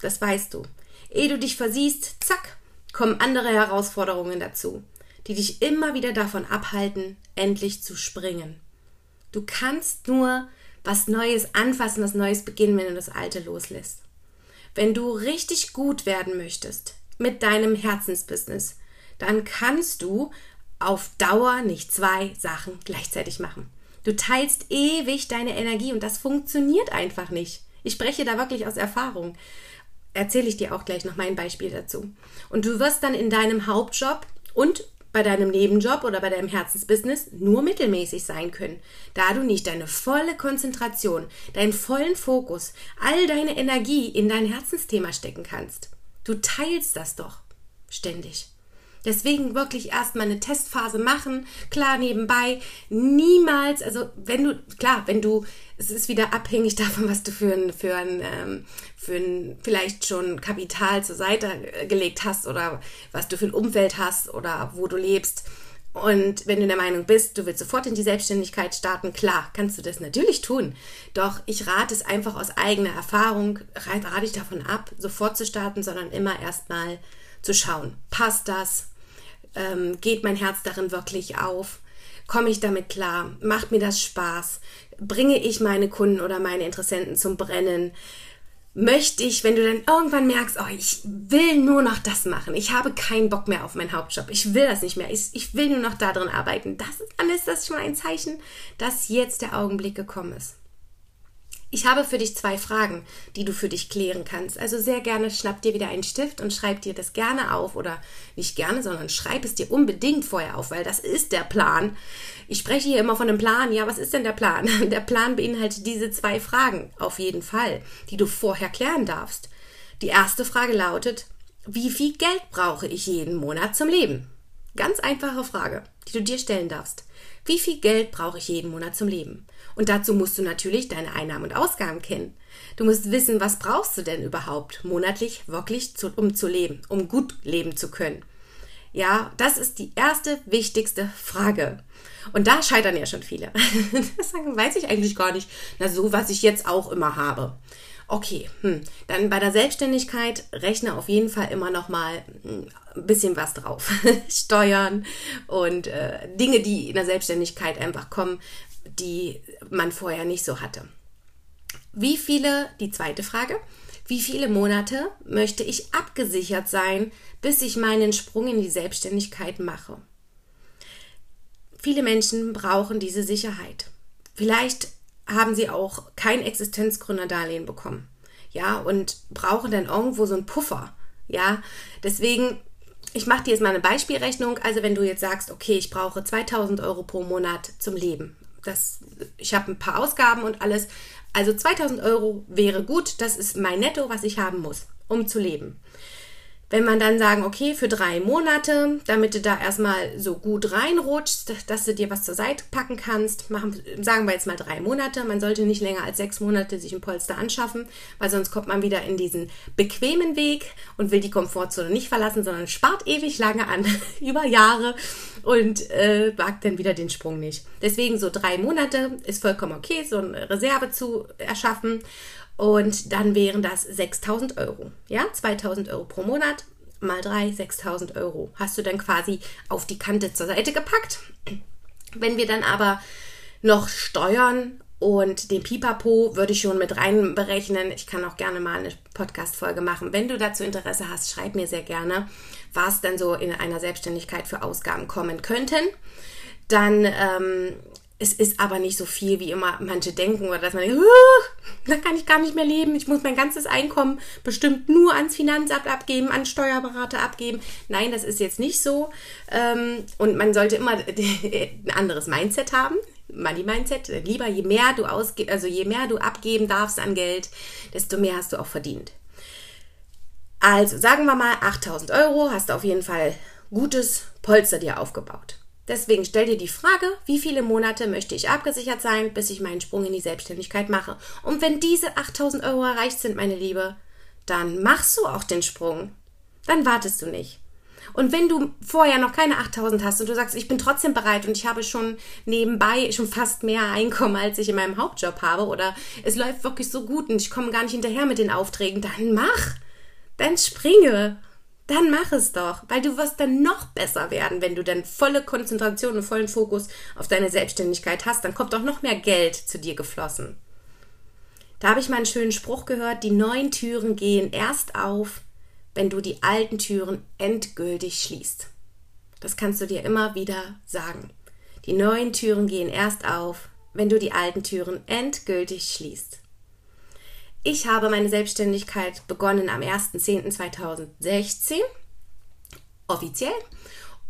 Das 0.00 0.20
weißt 0.20 0.52
du. 0.54 0.62
Ehe 1.10 1.28
du 1.28 1.38
dich 1.38 1.56
versiehst, 1.56 2.16
zack, 2.24 2.58
kommen 2.92 3.20
andere 3.20 3.48
Herausforderungen 3.48 4.40
dazu, 4.40 4.82
die 5.26 5.34
dich 5.34 5.62
immer 5.62 5.94
wieder 5.94 6.12
davon 6.12 6.44
abhalten, 6.46 7.16
endlich 7.36 7.82
zu 7.82 7.96
springen. 7.96 8.60
Du 9.30 9.44
kannst 9.46 10.08
nur 10.08 10.48
was 10.84 11.08
Neues 11.08 11.54
anfassen, 11.54 12.02
was 12.02 12.14
Neues 12.14 12.44
beginnen, 12.44 12.76
wenn 12.76 12.88
du 12.88 12.94
das 12.94 13.08
Alte 13.08 13.40
loslässt. 13.40 14.00
Wenn 14.74 14.94
du 14.94 15.10
richtig 15.12 15.72
gut 15.72 16.06
werden 16.06 16.36
möchtest 16.36 16.94
mit 17.18 17.42
deinem 17.42 17.74
Herzensbusiness, 17.74 18.76
dann 19.18 19.44
kannst 19.44 20.02
du 20.02 20.30
auf 20.78 21.10
Dauer 21.18 21.62
nicht 21.62 21.92
zwei 21.92 22.32
Sachen 22.38 22.78
gleichzeitig 22.84 23.40
machen. 23.40 23.68
Du 24.04 24.14
teilst 24.14 24.66
ewig 24.70 25.28
deine 25.28 25.56
Energie 25.56 25.92
und 25.92 26.02
das 26.02 26.18
funktioniert 26.18 26.92
einfach 26.92 27.30
nicht. 27.30 27.62
Ich 27.82 27.94
spreche 27.94 28.24
da 28.24 28.38
wirklich 28.38 28.66
aus 28.66 28.76
Erfahrung. 28.76 29.36
Erzähle 30.14 30.48
ich 30.48 30.56
dir 30.56 30.74
auch 30.74 30.84
gleich 30.84 31.04
noch 31.04 31.16
mein 31.16 31.36
Beispiel 31.36 31.70
dazu. 31.70 32.10
Und 32.48 32.64
du 32.64 32.78
wirst 32.78 33.02
dann 33.02 33.14
in 33.14 33.30
deinem 33.30 33.66
Hauptjob 33.66 34.26
und 34.54 34.84
bei 35.12 35.22
deinem 35.22 35.50
Nebenjob 35.50 36.04
oder 36.04 36.20
bei 36.20 36.30
deinem 36.30 36.48
Herzensbusiness 36.48 37.28
nur 37.32 37.62
mittelmäßig 37.62 38.24
sein 38.24 38.50
können, 38.50 38.80
da 39.14 39.32
du 39.32 39.42
nicht 39.42 39.66
deine 39.66 39.86
volle 39.86 40.36
Konzentration, 40.36 41.26
deinen 41.54 41.72
vollen 41.72 42.16
Fokus, 42.16 42.72
all 43.00 43.26
deine 43.26 43.56
Energie 43.56 44.08
in 44.08 44.28
dein 44.28 44.46
Herzensthema 44.46 45.12
stecken 45.12 45.42
kannst. 45.42 45.90
Du 46.24 46.34
teilst 46.34 46.96
das 46.96 47.16
doch 47.16 47.38
ständig. 47.88 48.48
Deswegen 49.08 49.54
wirklich 49.54 49.90
erstmal 49.90 50.26
eine 50.26 50.38
Testphase 50.38 50.98
machen, 50.98 51.46
klar 51.70 51.96
nebenbei, 51.96 52.60
niemals, 52.90 53.82
also 53.82 54.10
wenn 54.16 54.44
du, 54.44 54.62
klar, 54.78 55.04
wenn 55.06 55.22
du, 55.22 55.46
es 55.78 55.90
ist 55.90 56.08
wieder 56.08 56.34
abhängig 56.34 56.74
davon, 56.76 57.08
was 57.08 57.22
du 57.22 57.32
für 57.32 57.54
ein, 57.54 57.72
für 57.72 57.96
ein, 57.96 58.20
ähm, 58.20 58.66
für 58.98 59.16
ein 59.16 59.58
vielleicht 59.62 60.04
schon 60.04 60.42
Kapital 60.42 61.02
zur 61.02 61.16
Seite 61.16 61.48
gelegt 61.88 62.24
hast 62.24 62.46
oder 62.46 62.82
was 63.10 63.28
du 63.28 63.38
für 63.38 63.46
ein 63.46 63.54
Umfeld 63.54 63.96
hast 63.96 64.28
oder 64.28 64.72
wo 64.74 64.86
du 64.86 64.98
lebst. 64.98 65.44
Und 65.94 66.46
wenn 66.46 66.60
du 66.60 66.66
der 66.66 66.76
Meinung 66.76 67.06
bist, 67.06 67.38
du 67.38 67.46
willst 67.46 67.60
sofort 67.60 67.86
in 67.86 67.94
die 67.94 68.02
Selbstständigkeit 68.02 68.74
starten, 68.74 69.14
klar, 69.14 69.50
kannst 69.54 69.78
du 69.78 69.82
das 69.82 70.00
natürlich 70.00 70.42
tun. 70.42 70.74
Doch 71.14 71.40
ich 71.46 71.66
rate 71.66 71.94
es 71.94 72.04
einfach 72.04 72.36
aus 72.36 72.58
eigener 72.58 72.92
Erfahrung, 72.92 73.60
rate 73.74 74.26
ich 74.26 74.32
davon 74.32 74.66
ab, 74.66 74.92
sofort 74.98 75.38
zu 75.38 75.46
starten, 75.46 75.82
sondern 75.82 76.10
immer 76.10 76.38
erstmal 76.42 76.98
zu 77.40 77.54
schauen, 77.54 77.96
passt 78.10 78.48
das? 78.48 78.88
Ähm, 79.54 80.00
geht 80.00 80.24
mein 80.24 80.36
Herz 80.36 80.58
darin 80.62 80.90
wirklich 80.90 81.38
auf? 81.38 81.80
Komme 82.26 82.50
ich 82.50 82.60
damit 82.60 82.90
klar? 82.90 83.36
Macht 83.40 83.72
mir 83.72 83.80
das 83.80 84.02
Spaß? 84.02 84.60
Bringe 85.00 85.38
ich 85.38 85.60
meine 85.60 85.88
Kunden 85.88 86.20
oder 86.20 86.38
meine 86.38 86.64
Interessenten 86.64 87.16
zum 87.16 87.36
Brennen? 87.36 87.92
Möchte 88.74 89.24
ich, 89.24 89.42
wenn 89.42 89.56
du 89.56 89.64
dann 89.64 89.82
irgendwann 89.88 90.26
merkst, 90.26 90.58
oh, 90.60 90.70
ich 90.72 91.00
will 91.04 91.56
nur 91.56 91.82
noch 91.82 91.98
das 91.98 92.26
machen, 92.26 92.54
ich 92.54 92.70
habe 92.70 92.92
keinen 92.92 93.28
Bock 93.28 93.48
mehr 93.48 93.64
auf 93.64 93.74
meinen 93.74 93.92
Hauptjob, 93.92 94.26
ich 94.30 94.54
will 94.54 94.66
das 94.68 94.82
nicht 94.82 94.96
mehr, 94.96 95.10
ich, 95.10 95.30
ich 95.32 95.54
will 95.54 95.70
nur 95.70 95.80
noch 95.80 95.94
darin 95.94 96.28
arbeiten, 96.28 96.76
das 96.76 97.00
ist, 97.00 97.12
dann 97.16 97.30
ist 97.30 97.48
das 97.48 97.66
schon 97.66 97.76
ein 97.76 97.96
Zeichen, 97.96 98.38
dass 98.76 99.08
jetzt 99.08 99.42
der 99.42 99.58
Augenblick 99.58 99.96
gekommen 99.96 100.32
ist. 100.32 100.54
Ich 101.70 101.84
habe 101.84 102.04
für 102.04 102.16
dich 102.16 102.34
zwei 102.34 102.56
Fragen, 102.56 103.04
die 103.36 103.44
du 103.44 103.52
für 103.52 103.68
dich 103.68 103.90
klären 103.90 104.24
kannst. 104.24 104.58
Also 104.58 104.80
sehr 104.80 105.00
gerne 105.00 105.30
schnapp 105.30 105.60
dir 105.60 105.74
wieder 105.74 105.88
einen 105.88 106.02
Stift 106.02 106.40
und 106.40 106.52
schreib 106.52 106.80
dir 106.80 106.94
das 106.94 107.12
gerne 107.12 107.54
auf 107.54 107.76
oder 107.76 108.00
nicht 108.36 108.56
gerne, 108.56 108.82
sondern 108.82 109.10
schreib 109.10 109.44
es 109.44 109.54
dir 109.54 109.70
unbedingt 109.70 110.24
vorher 110.24 110.56
auf, 110.56 110.70
weil 110.70 110.82
das 110.82 110.98
ist 110.98 111.32
der 111.32 111.44
Plan. 111.44 111.94
Ich 112.46 112.58
spreche 112.58 112.88
hier 112.88 113.00
immer 113.00 113.16
von 113.16 113.28
einem 113.28 113.36
Plan. 113.36 113.70
Ja, 113.70 113.86
was 113.86 113.98
ist 113.98 114.14
denn 114.14 114.24
der 114.24 114.32
Plan? 114.32 114.66
Der 114.90 115.00
Plan 115.00 115.36
beinhaltet 115.36 115.86
diese 115.86 116.10
zwei 116.10 116.40
Fragen 116.40 116.90
auf 116.98 117.18
jeden 117.18 117.42
Fall, 117.42 117.82
die 118.08 118.16
du 118.16 118.26
vorher 118.26 118.70
klären 118.70 119.04
darfst. 119.04 119.50
Die 120.00 120.08
erste 120.08 120.46
Frage 120.46 120.72
lautet, 120.72 121.26
wie 121.66 121.90
viel 121.90 122.16
Geld 122.16 122.42
brauche 122.50 122.86
ich 122.86 123.06
jeden 123.06 123.34
Monat 123.34 123.76
zum 123.76 123.88
Leben? 123.88 124.30
Ganz 124.74 125.00
einfache 125.00 125.44
Frage, 125.44 125.84
die 126.06 126.12
du 126.12 126.22
dir 126.22 126.38
stellen 126.38 126.68
darfst. 126.70 127.04
Wie 127.44 127.58
viel 127.58 127.80
Geld 127.80 128.10
brauche 128.10 128.38
ich 128.38 128.48
jeden 128.48 128.70
Monat 128.70 128.96
zum 128.96 129.08
Leben? 129.08 129.46
Und 129.74 129.88
dazu 129.88 130.14
musst 130.14 130.36
du 130.38 130.42
natürlich 130.42 130.88
deine 130.88 131.12
Einnahmen 131.14 131.44
und 131.44 131.56
Ausgaben 131.56 132.02
kennen. 132.02 132.34
Du 132.76 132.84
musst 132.84 133.10
wissen, 133.10 133.40
was 133.40 133.58
brauchst 133.58 133.96
du 133.96 134.02
denn 134.02 134.22
überhaupt 134.22 134.84
monatlich 134.84 135.42
wirklich, 135.46 135.96
zu, 135.96 136.12
um 136.16 136.34
zu 136.34 136.48
leben, 136.48 136.82
um 136.88 137.08
gut 137.08 137.34
leben 137.44 137.76
zu 137.76 137.90
können. 137.90 138.24
Ja, 138.92 139.32
das 139.36 139.58
ist 139.58 139.78
die 139.78 139.92
erste 139.94 140.38
wichtigste 140.46 141.10
Frage. 141.16 141.78
Und 142.32 142.46
da 142.46 142.62
scheitern 142.62 142.96
ja 142.96 143.06
schon 143.06 143.22
viele. 143.22 143.52
das 144.16 144.32
weiß 144.32 144.76
ich 144.76 144.88
eigentlich 144.88 145.14
gar 145.14 145.32
nicht. 145.32 145.48
Na, 145.78 145.88
so, 145.88 146.12
was 146.12 146.30
ich 146.30 146.42
jetzt 146.42 146.66
auch 146.66 146.90
immer 146.90 147.16
habe. 147.16 147.56
Okay, 148.10 148.48
hm. 148.62 148.80
dann 149.06 149.28
bei 149.28 149.38
der 149.38 149.52
Selbstständigkeit 149.52 150.44
rechne 150.54 150.94
auf 150.94 151.10
jeden 151.10 151.28
Fall 151.28 151.52
immer 151.52 151.70
noch 151.70 151.90
mal 151.90 152.24
hm, 152.42 152.66
ein 152.96 153.06
bisschen 153.06 153.36
was 153.36 153.52
drauf. 153.52 153.90
Steuern 154.30 155.04
und 155.46 155.88
äh, 155.88 156.26
Dinge, 156.36 156.60
die 156.60 156.88
in 156.88 156.94
der 156.94 157.04
Selbstständigkeit 157.04 157.78
einfach 157.78 158.08
kommen, 158.08 158.40
die 158.98 159.42
man 159.68 159.92
vorher 159.92 160.24
nicht 160.24 160.42
so 160.42 160.60
hatte. 160.60 160.88
Wie 161.92 162.16
viele, 162.16 162.70
die 162.80 162.90
zweite 162.90 163.22
Frage, 163.22 163.60
wie 164.06 164.20
viele 164.20 164.48
Monate 164.48 165.10
möchte 165.26 165.62
ich 165.62 165.92
abgesichert 165.92 166.66
sein, 166.66 167.12
bis 167.42 167.60
ich 167.60 167.76
meinen 167.76 168.14
Sprung 168.14 168.48
in 168.48 168.62
die 168.62 168.70
Selbstständigkeit 168.70 169.58
mache? 169.58 170.00
Viele 171.78 172.02
Menschen 172.02 172.54
brauchen 172.54 173.00
diese 173.00 173.22
Sicherheit. 173.22 173.90
Vielleicht 174.34 174.88
haben 175.28 175.54
sie 175.54 175.68
auch 175.68 176.04
kein 176.16 176.42
Existenzgründerdarlehen 176.42 177.66
bekommen. 177.66 178.08
Ja, 178.50 178.78
und 178.78 179.18
brauchen 179.30 179.70
dann 179.70 179.86
irgendwo 179.86 180.26
so 180.26 180.34
einen 180.34 180.46
Puffer. 180.46 180.94
Ja, 181.28 181.62
deswegen, 182.02 182.58
ich 183.12 183.26
mache 183.26 183.44
dir 183.44 183.50
jetzt 183.50 183.60
mal 183.60 183.68
eine 183.68 183.80
Beispielrechnung. 183.80 184.58
Also, 184.58 184.82
wenn 184.82 184.94
du 184.94 185.02
jetzt 185.02 185.20
sagst, 185.20 185.50
okay, 185.50 185.76
ich 185.76 185.90
brauche 185.90 186.24
2000 186.24 186.80
Euro 186.80 187.02
pro 187.02 187.22
Monat 187.22 187.70
zum 187.78 187.94
Leben, 187.94 188.36
das, 188.64 189.00
ich 189.36 189.54
habe 189.54 189.72
ein 189.72 189.78
paar 189.78 189.98
Ausgaben 189.98 190.42
und 190.42 190.62
alles. 190.62 190.88
Also 191.32 191.54
2000 191.54 192.00
Euro 192.00 192.44
wäre 192.48 192.82
gut. 192.82 193.20
Das 193.20 193.36
ist 193.36 193.56
mein 193.56 193.80
Netto, 193.80 194.08
was 194.08 194.24
ich 194.24 194.38
haben 194.38 194.60
muss, 194.60 194.86
um 195.08 195.26
zu 195.28 195.38
leben. 195.38 195.78
Wenn 196.70 196.84
man 196.84 197.00
dann 197.00 197.18
sagen, 197.18 197.44
okay, 197.44 197.74
für 197.74 197.88
drei 197.88 198.20
Monate, 198.20 199.00
damit 199.06 199.34
du 199.34 199.40
da 199.40 199.58
erstmal 199.58 200.18
so 200.18 200.34
gut 200.34 200.70
reinrutschst, 200.70 201.54
dass 201.66 201.84
du 201.84 201.94
dir 201.94 202.10
was 202.10 202.24
zur 202.24 202.34
Seite 202.34 202.64
packen 202.70 202.96
kannst, 202.96 203.50
machen, 203.50 203.82
sagen 204.02 204.26
wir 204.26 204.34
jetzt 204.34 204.46
mal 204.46 204.56
drei 204.56 204.80
Monate. 204.80 205.24
Man 205.24 205.40
sollte 205.40 205.62
nicht 205.62 205.80
länger 205.80 206.04
als 206.04 206.18
sechs 206.18 206.40
Monate 206.40 206.78
sich 206.78 206.92
ein 206.92 207.00
Polster 207.00 207.38
anschaffen, 207.38 207.88
weil 208.18 208.28
sonst 208.28 208.50
kommt 208.50 208.68
man 208.68 208.82
wieder 208.82 209.02
in 209.02 209.16
diesen 209.16 209.50
bequemen 209.76 210.36
Weg 210.36 210.66
und 210.98 211.10
will 211.10 211.20
die 211.20 211.30
Komfortzone 211.30 211.88
nicht 211.88 212.08
verlassen, 212.08 212.44
sondern 212.44 212.66
spart 212.66 213.06
ewig 213.06 213.38
lange 213.38 213.66
an, 213.66 213.86
über 214.20 214.44
Jahre 214.44 214.94
und 215.44 215.90
äh, 215.90 216.36
wagt 216.36 216.66
dann 216.66 216.76
wieder 216.76 216.92
den 216.92 217.08
Sprung 217.08 217.40
nicht. 217.40 217.64
Deswegen 217.80 218.18
so 218.18 218.28
drei 218.28 218.58
Monate 218.58 219.12
ist 219.24 219.40
vollkommen 219.40 219.72
okay, 219.72 220.04
so 220.04 220.18
eine 220.18 220.50
Reserve 220.50 220.90
zu 220.90 221.26
erschaffen 221.38 222.00
und 222.58 223.12
dann 223.12 223.34
wären 223.34 223.62
das 223.62 223.82
6000 223.82 224.58
Euro. 224.58 224.90
Ja, 225.08 225.24
2000 225.32 225.88
Euro 225.88 226.04
pro 226.04 226.22
Monat 226.22 226.64
mal 227.00 227.20
drei, 227.20 227.50
6000 227.50 228.16
Euro. 228.16 228.50
Hast 228.56 228.76
du 228.76 228.82
dann 228.82 228.98
quasi 228.98 229.38
auf 229.68 229.86
die 229.86 229.98
Kante 229.98 230.34
zur 230.34 230.48
Seite 230.48 230.72
gepackt. 230.72 231.20
Wenn 232.14 232.36
wir 232.36 232.46
dann 232.46 232.64
aber 232.64 233.00
noch 233.62 233.88
Steuern 233.88 234.80
und 234.98 235.52
den 235.52 235.62
Pipapo 235.62 236.34
würde 236.34 236.52
ich 236.52 236.60
schon 236.60 236.78
mit 236.78 236.96
reinberechnen. 236.96 237.92
Ich 237.92 238.08
kann 238.08 238.24
auch 238.24 238.36
gerne 238.36 238.58
mal 238.58 238.80
eine 238.80 238.92
Podcast-Folge 239.14 239.80
machen. 239.80 240.12
Wenn 240.12 240.26
du 240.26 240.36
dazu 240.36 240.64
Interesse 240.64 241.08
hast, 241.08 241.30
schreib 241.30 241.54
mir 241.54 241.68
sehr 241.68 241.82
gerne, 241.82 242.28
was 242.74 243.00
denn 243.00 243.18
so 243.18 243.34
in 243.34 243.52
einer 243.52 243.78
Selbstständigkeit 243.78 244.48
für 244.48 244.62
Ausgaben 244.64 245.06
kommen 245.06 245.42
könnten. 245.42 245.84
Dann 246.66 247.04
ähm, 247.04 247.76
es 248.20 248.32
ist 248.32 248.58
aber 248.58 248.80
nicht 248.80 248.98
so 248.98 249.06
viel, 249.06 249.38
wie 249.38 249.52
immer 249.52 249.78
manche 249.80 250.12
denken, 250.12 250.48
oder 250.48 250.58
dass 250.58 250.74
man 250.74 250.82
denkt, 250.82 251.00
da 251.86 251.96
kann 251.96 252.16
ich 252.16 252.26
gar 252.26 252.40
nicht 252.40 252.56
mehr 252.56 252.64
leben. 252.64 252.96
Ich 252.96 253.06
muss 253.06 253.22
mein 253.22 253.36
ganzes 253.36 253.66
Einkommen 253.66 254.18
bestimmt 254.42 254.88
nur 254.88 255.14
ans 255.14 255.36
Finanzamt 255.36 255.86
abgeben, 255.86 256.28
an 256.28 256.44
Steuerberater 256.44 257.20
abgeben. 257.20 257.60
Nein, 257.88 258.10
das 258.10 258.24
ist 258.24 258.40
jetzt 258.40 258.58
nicht 258.58 258.80
so. 258.80 259.10
Ähm, 259.52 260.04
und 260.18 260.36
man 260.36 260.52
sollte 260.52 260.76
immer 260.76 260.92
ein 261.16 261.92
anderes 261.94 262.26
Mindset 262.26 262.72
haben. 262.72 262.96
Money 263.32 263.62
Mindset. 263.62 264.08
Lieber 264.24 264.48
je 264.48 264.62
mehr 264.62 264.94
du 264.96 265.04
ausge 265.04 265.46
also 265.50 265.66
je 265.66 265.84
mehr 265.84 266.08
du 266.08 266.18
abgeben 266.18 266.66
darfst 266.66 266.98
an 266.98 267.14
Geld, 267.14 267.50
desto 267.92 268.18
mehr 268.18 268.36
hast 268.36 268.52
du 268.52 268.58
auch 268.58 268.66
verdient. 268.66 269.12
Also 270.60 270.98
sagen 270.98 271.24
wir 271.26 271.36
mal 271.36 271.54
8000 271.60 272.10
Euro 272.10 272.50
hast 272.50 272.70
du 272.70 272.72
auf 272.72 272.84
jeden 272.84 273.02
Fall 273.02 273.34
gutes 273.70 274.24
Polster 274.42 274.78
dir 274.78 274.98
aufgebaut. 274.98 275.57
Deswegen 275.88 276.24
stell 276.24 276.46
dir 276.46 276.58
die 276.58 276.68
Frage, 276.68 277.06
wie 277.24 277.38
viele 277.38 277.62
Monate 277.62 278.06
möchte 278.06 278.34
ich 278.34 278.50
abgesichert 278.50 279.00
sein, 279.00 279.32
bis 279.32 279.48
ich 279.50 279.60
meinen 279.60 279.80
Sprung 279.80 280.04
in 280.04 280.12
die 280.12 280.20
Selbstständigkeit 280.20 280.90
mache. 280.90 281.16
Und 281.42 281.62
wenn 281.62 281.80
diese 281.80 282.16
8000 282.16 282.62
Euro 282.64 282.84
erreicht 282.84 283.18
sind, 283.18 283.36
meine 283.36 283.56
Liebe, 283.56 283.96
dann 284.44 284.82
machst 284.82 285.16
du 285.16 285.26
auch 285.26 285.44
den 285.44 285.62
Sprung. 285.62 286.12
Dann 286.66 286.84
wartest 286.84 287.22
du 287.22 287.26
nicht. 287.26 287.60
Und 288.12 288.32
wenn 288.32 288.48
du 288.48 288.70
vorher 288.86 289.18
noch 289.18 289.32
keine 289.32 289.58
8000 289.58 290.04
hast 290.04 290.20
und 290.20 290.28
du 290.28 290.34
sagst, 290.34 290.54
ich 290.54 290.68
bin 290.68 290.78
trotzdem 290.78 291.14
bereit 291.14 291.46
und 291.46 291.56
ich 291.56 291.66
habe 291.66 291.82
schon 291.82 292.16
nebenbei 292.44 293.10
schon 293.12 293.28
fast 293.28 293.62
mehr 293.62 293.90
Einkommen, 293.92 294.36
als 294.36 294.58
ich 294.58 294.68
in 294.68 294.76
meinem 294.76 294.96
Hauptjob 294.96 295.42
habe 295.42 295.66
oder 295.66 295.94
es 296.22 296.36
läuft 296.36 296.64
wirklich 296.64 296.90
so 296.90 297.04
gut 297.04 297.28
und 297.28 297.40
ich 297.40 297.50
komme 297.50 297.70
gar 297.70 297.82
nicht 297.82 297.92
hinterher 297.92 298.26
mit 298.26 298.38
den 298.38 298.50
Aufträgen, 298.50 299.02
dann 299.02 299.32
mach. 299.32 299.76
Dann 300.36 300.56
springe 300.56 301.42
dann 301.88 302.10
mach 302.10 302.32
es 302.32 302.52
doch, 302.52 302.82
weil 302.88 303.00
du 303.00 303.16
wirst 303.16 303.40
dann 303.40 303.62
noch 303.62 303.86
besser 303.86 304.30
werden, 304.30 304.60
wenn 304.60 304.74
du 304.74 304.84
dann 304.84 305.04
volle 305.04 305.42
Konzentration 305.42 306.16
und 306.16 306.22
vollen 306.22 306.46
Fokus 306.46 306.88
auf 307.16 307.28
deine 307.28 307.50
Selbstständigkeit 307.50 308.26
hast. 308.26 308.44
Dann 308.44 308.54
kommt 308.54 308.74
auch 308.74 308.82
noch 308.82 309.00
mehr 309.00 309.16
Geld 309.16 309.56
zu 309.56 309.78
dir 309.78 309.96
geflossen. 309.96 310.56
Da 311.80 311.88
habe 311.88 312.00
ich 312.00 312.10
mal 312.10 312.16
einen 312.16 312.26
schönen 312.26 312.52
Spruch 312.52 312.84
gehört, 312.84 313.24
die 313.24 313.30
neuen 313.30 313.70
Türen 313.70 314.16
gehen 314.16 314.52
erst 314.52 314.94
auf, 314.96 315.40
wenn 315.94 316.10
du 316.10 316.20
die 316.20 316.42
alten 316.42 316.76
Türen 316.76 317.24
endgültig 317.38 318.22
schließt. 318.22 318.68
Das 319.40 319.56
kannst 319.56 319.80
du 319.80 319.86
dir 319.86 320.04
immer 320.04 320.34
wieder 320.34 320.76
sagen. 320.84 321.30
Die 321.86 321.94
neuen 321.94 322.34
Türen 322.34 322.66
gehen 322.66 322.88
erst 322.88 323.24
auf, 323.24 323.70
wenn 323.94 324.10
du 324.10 324.18
die 324.18 324.32
alten 324.32 324.62
Türen 324.62 325.00
endgültig 325.06 325.90
schließt. 325.90 326.40
Ich 327.62 327.86
habe 327.86 328.08
meine 328.08 328.28
Selbstständigkeit 328.28 329.26
begonnen 329.26 329.68
am 329.68 329.80
1.10.2016, 329.80 331.74
offiziell. 333.08 333.52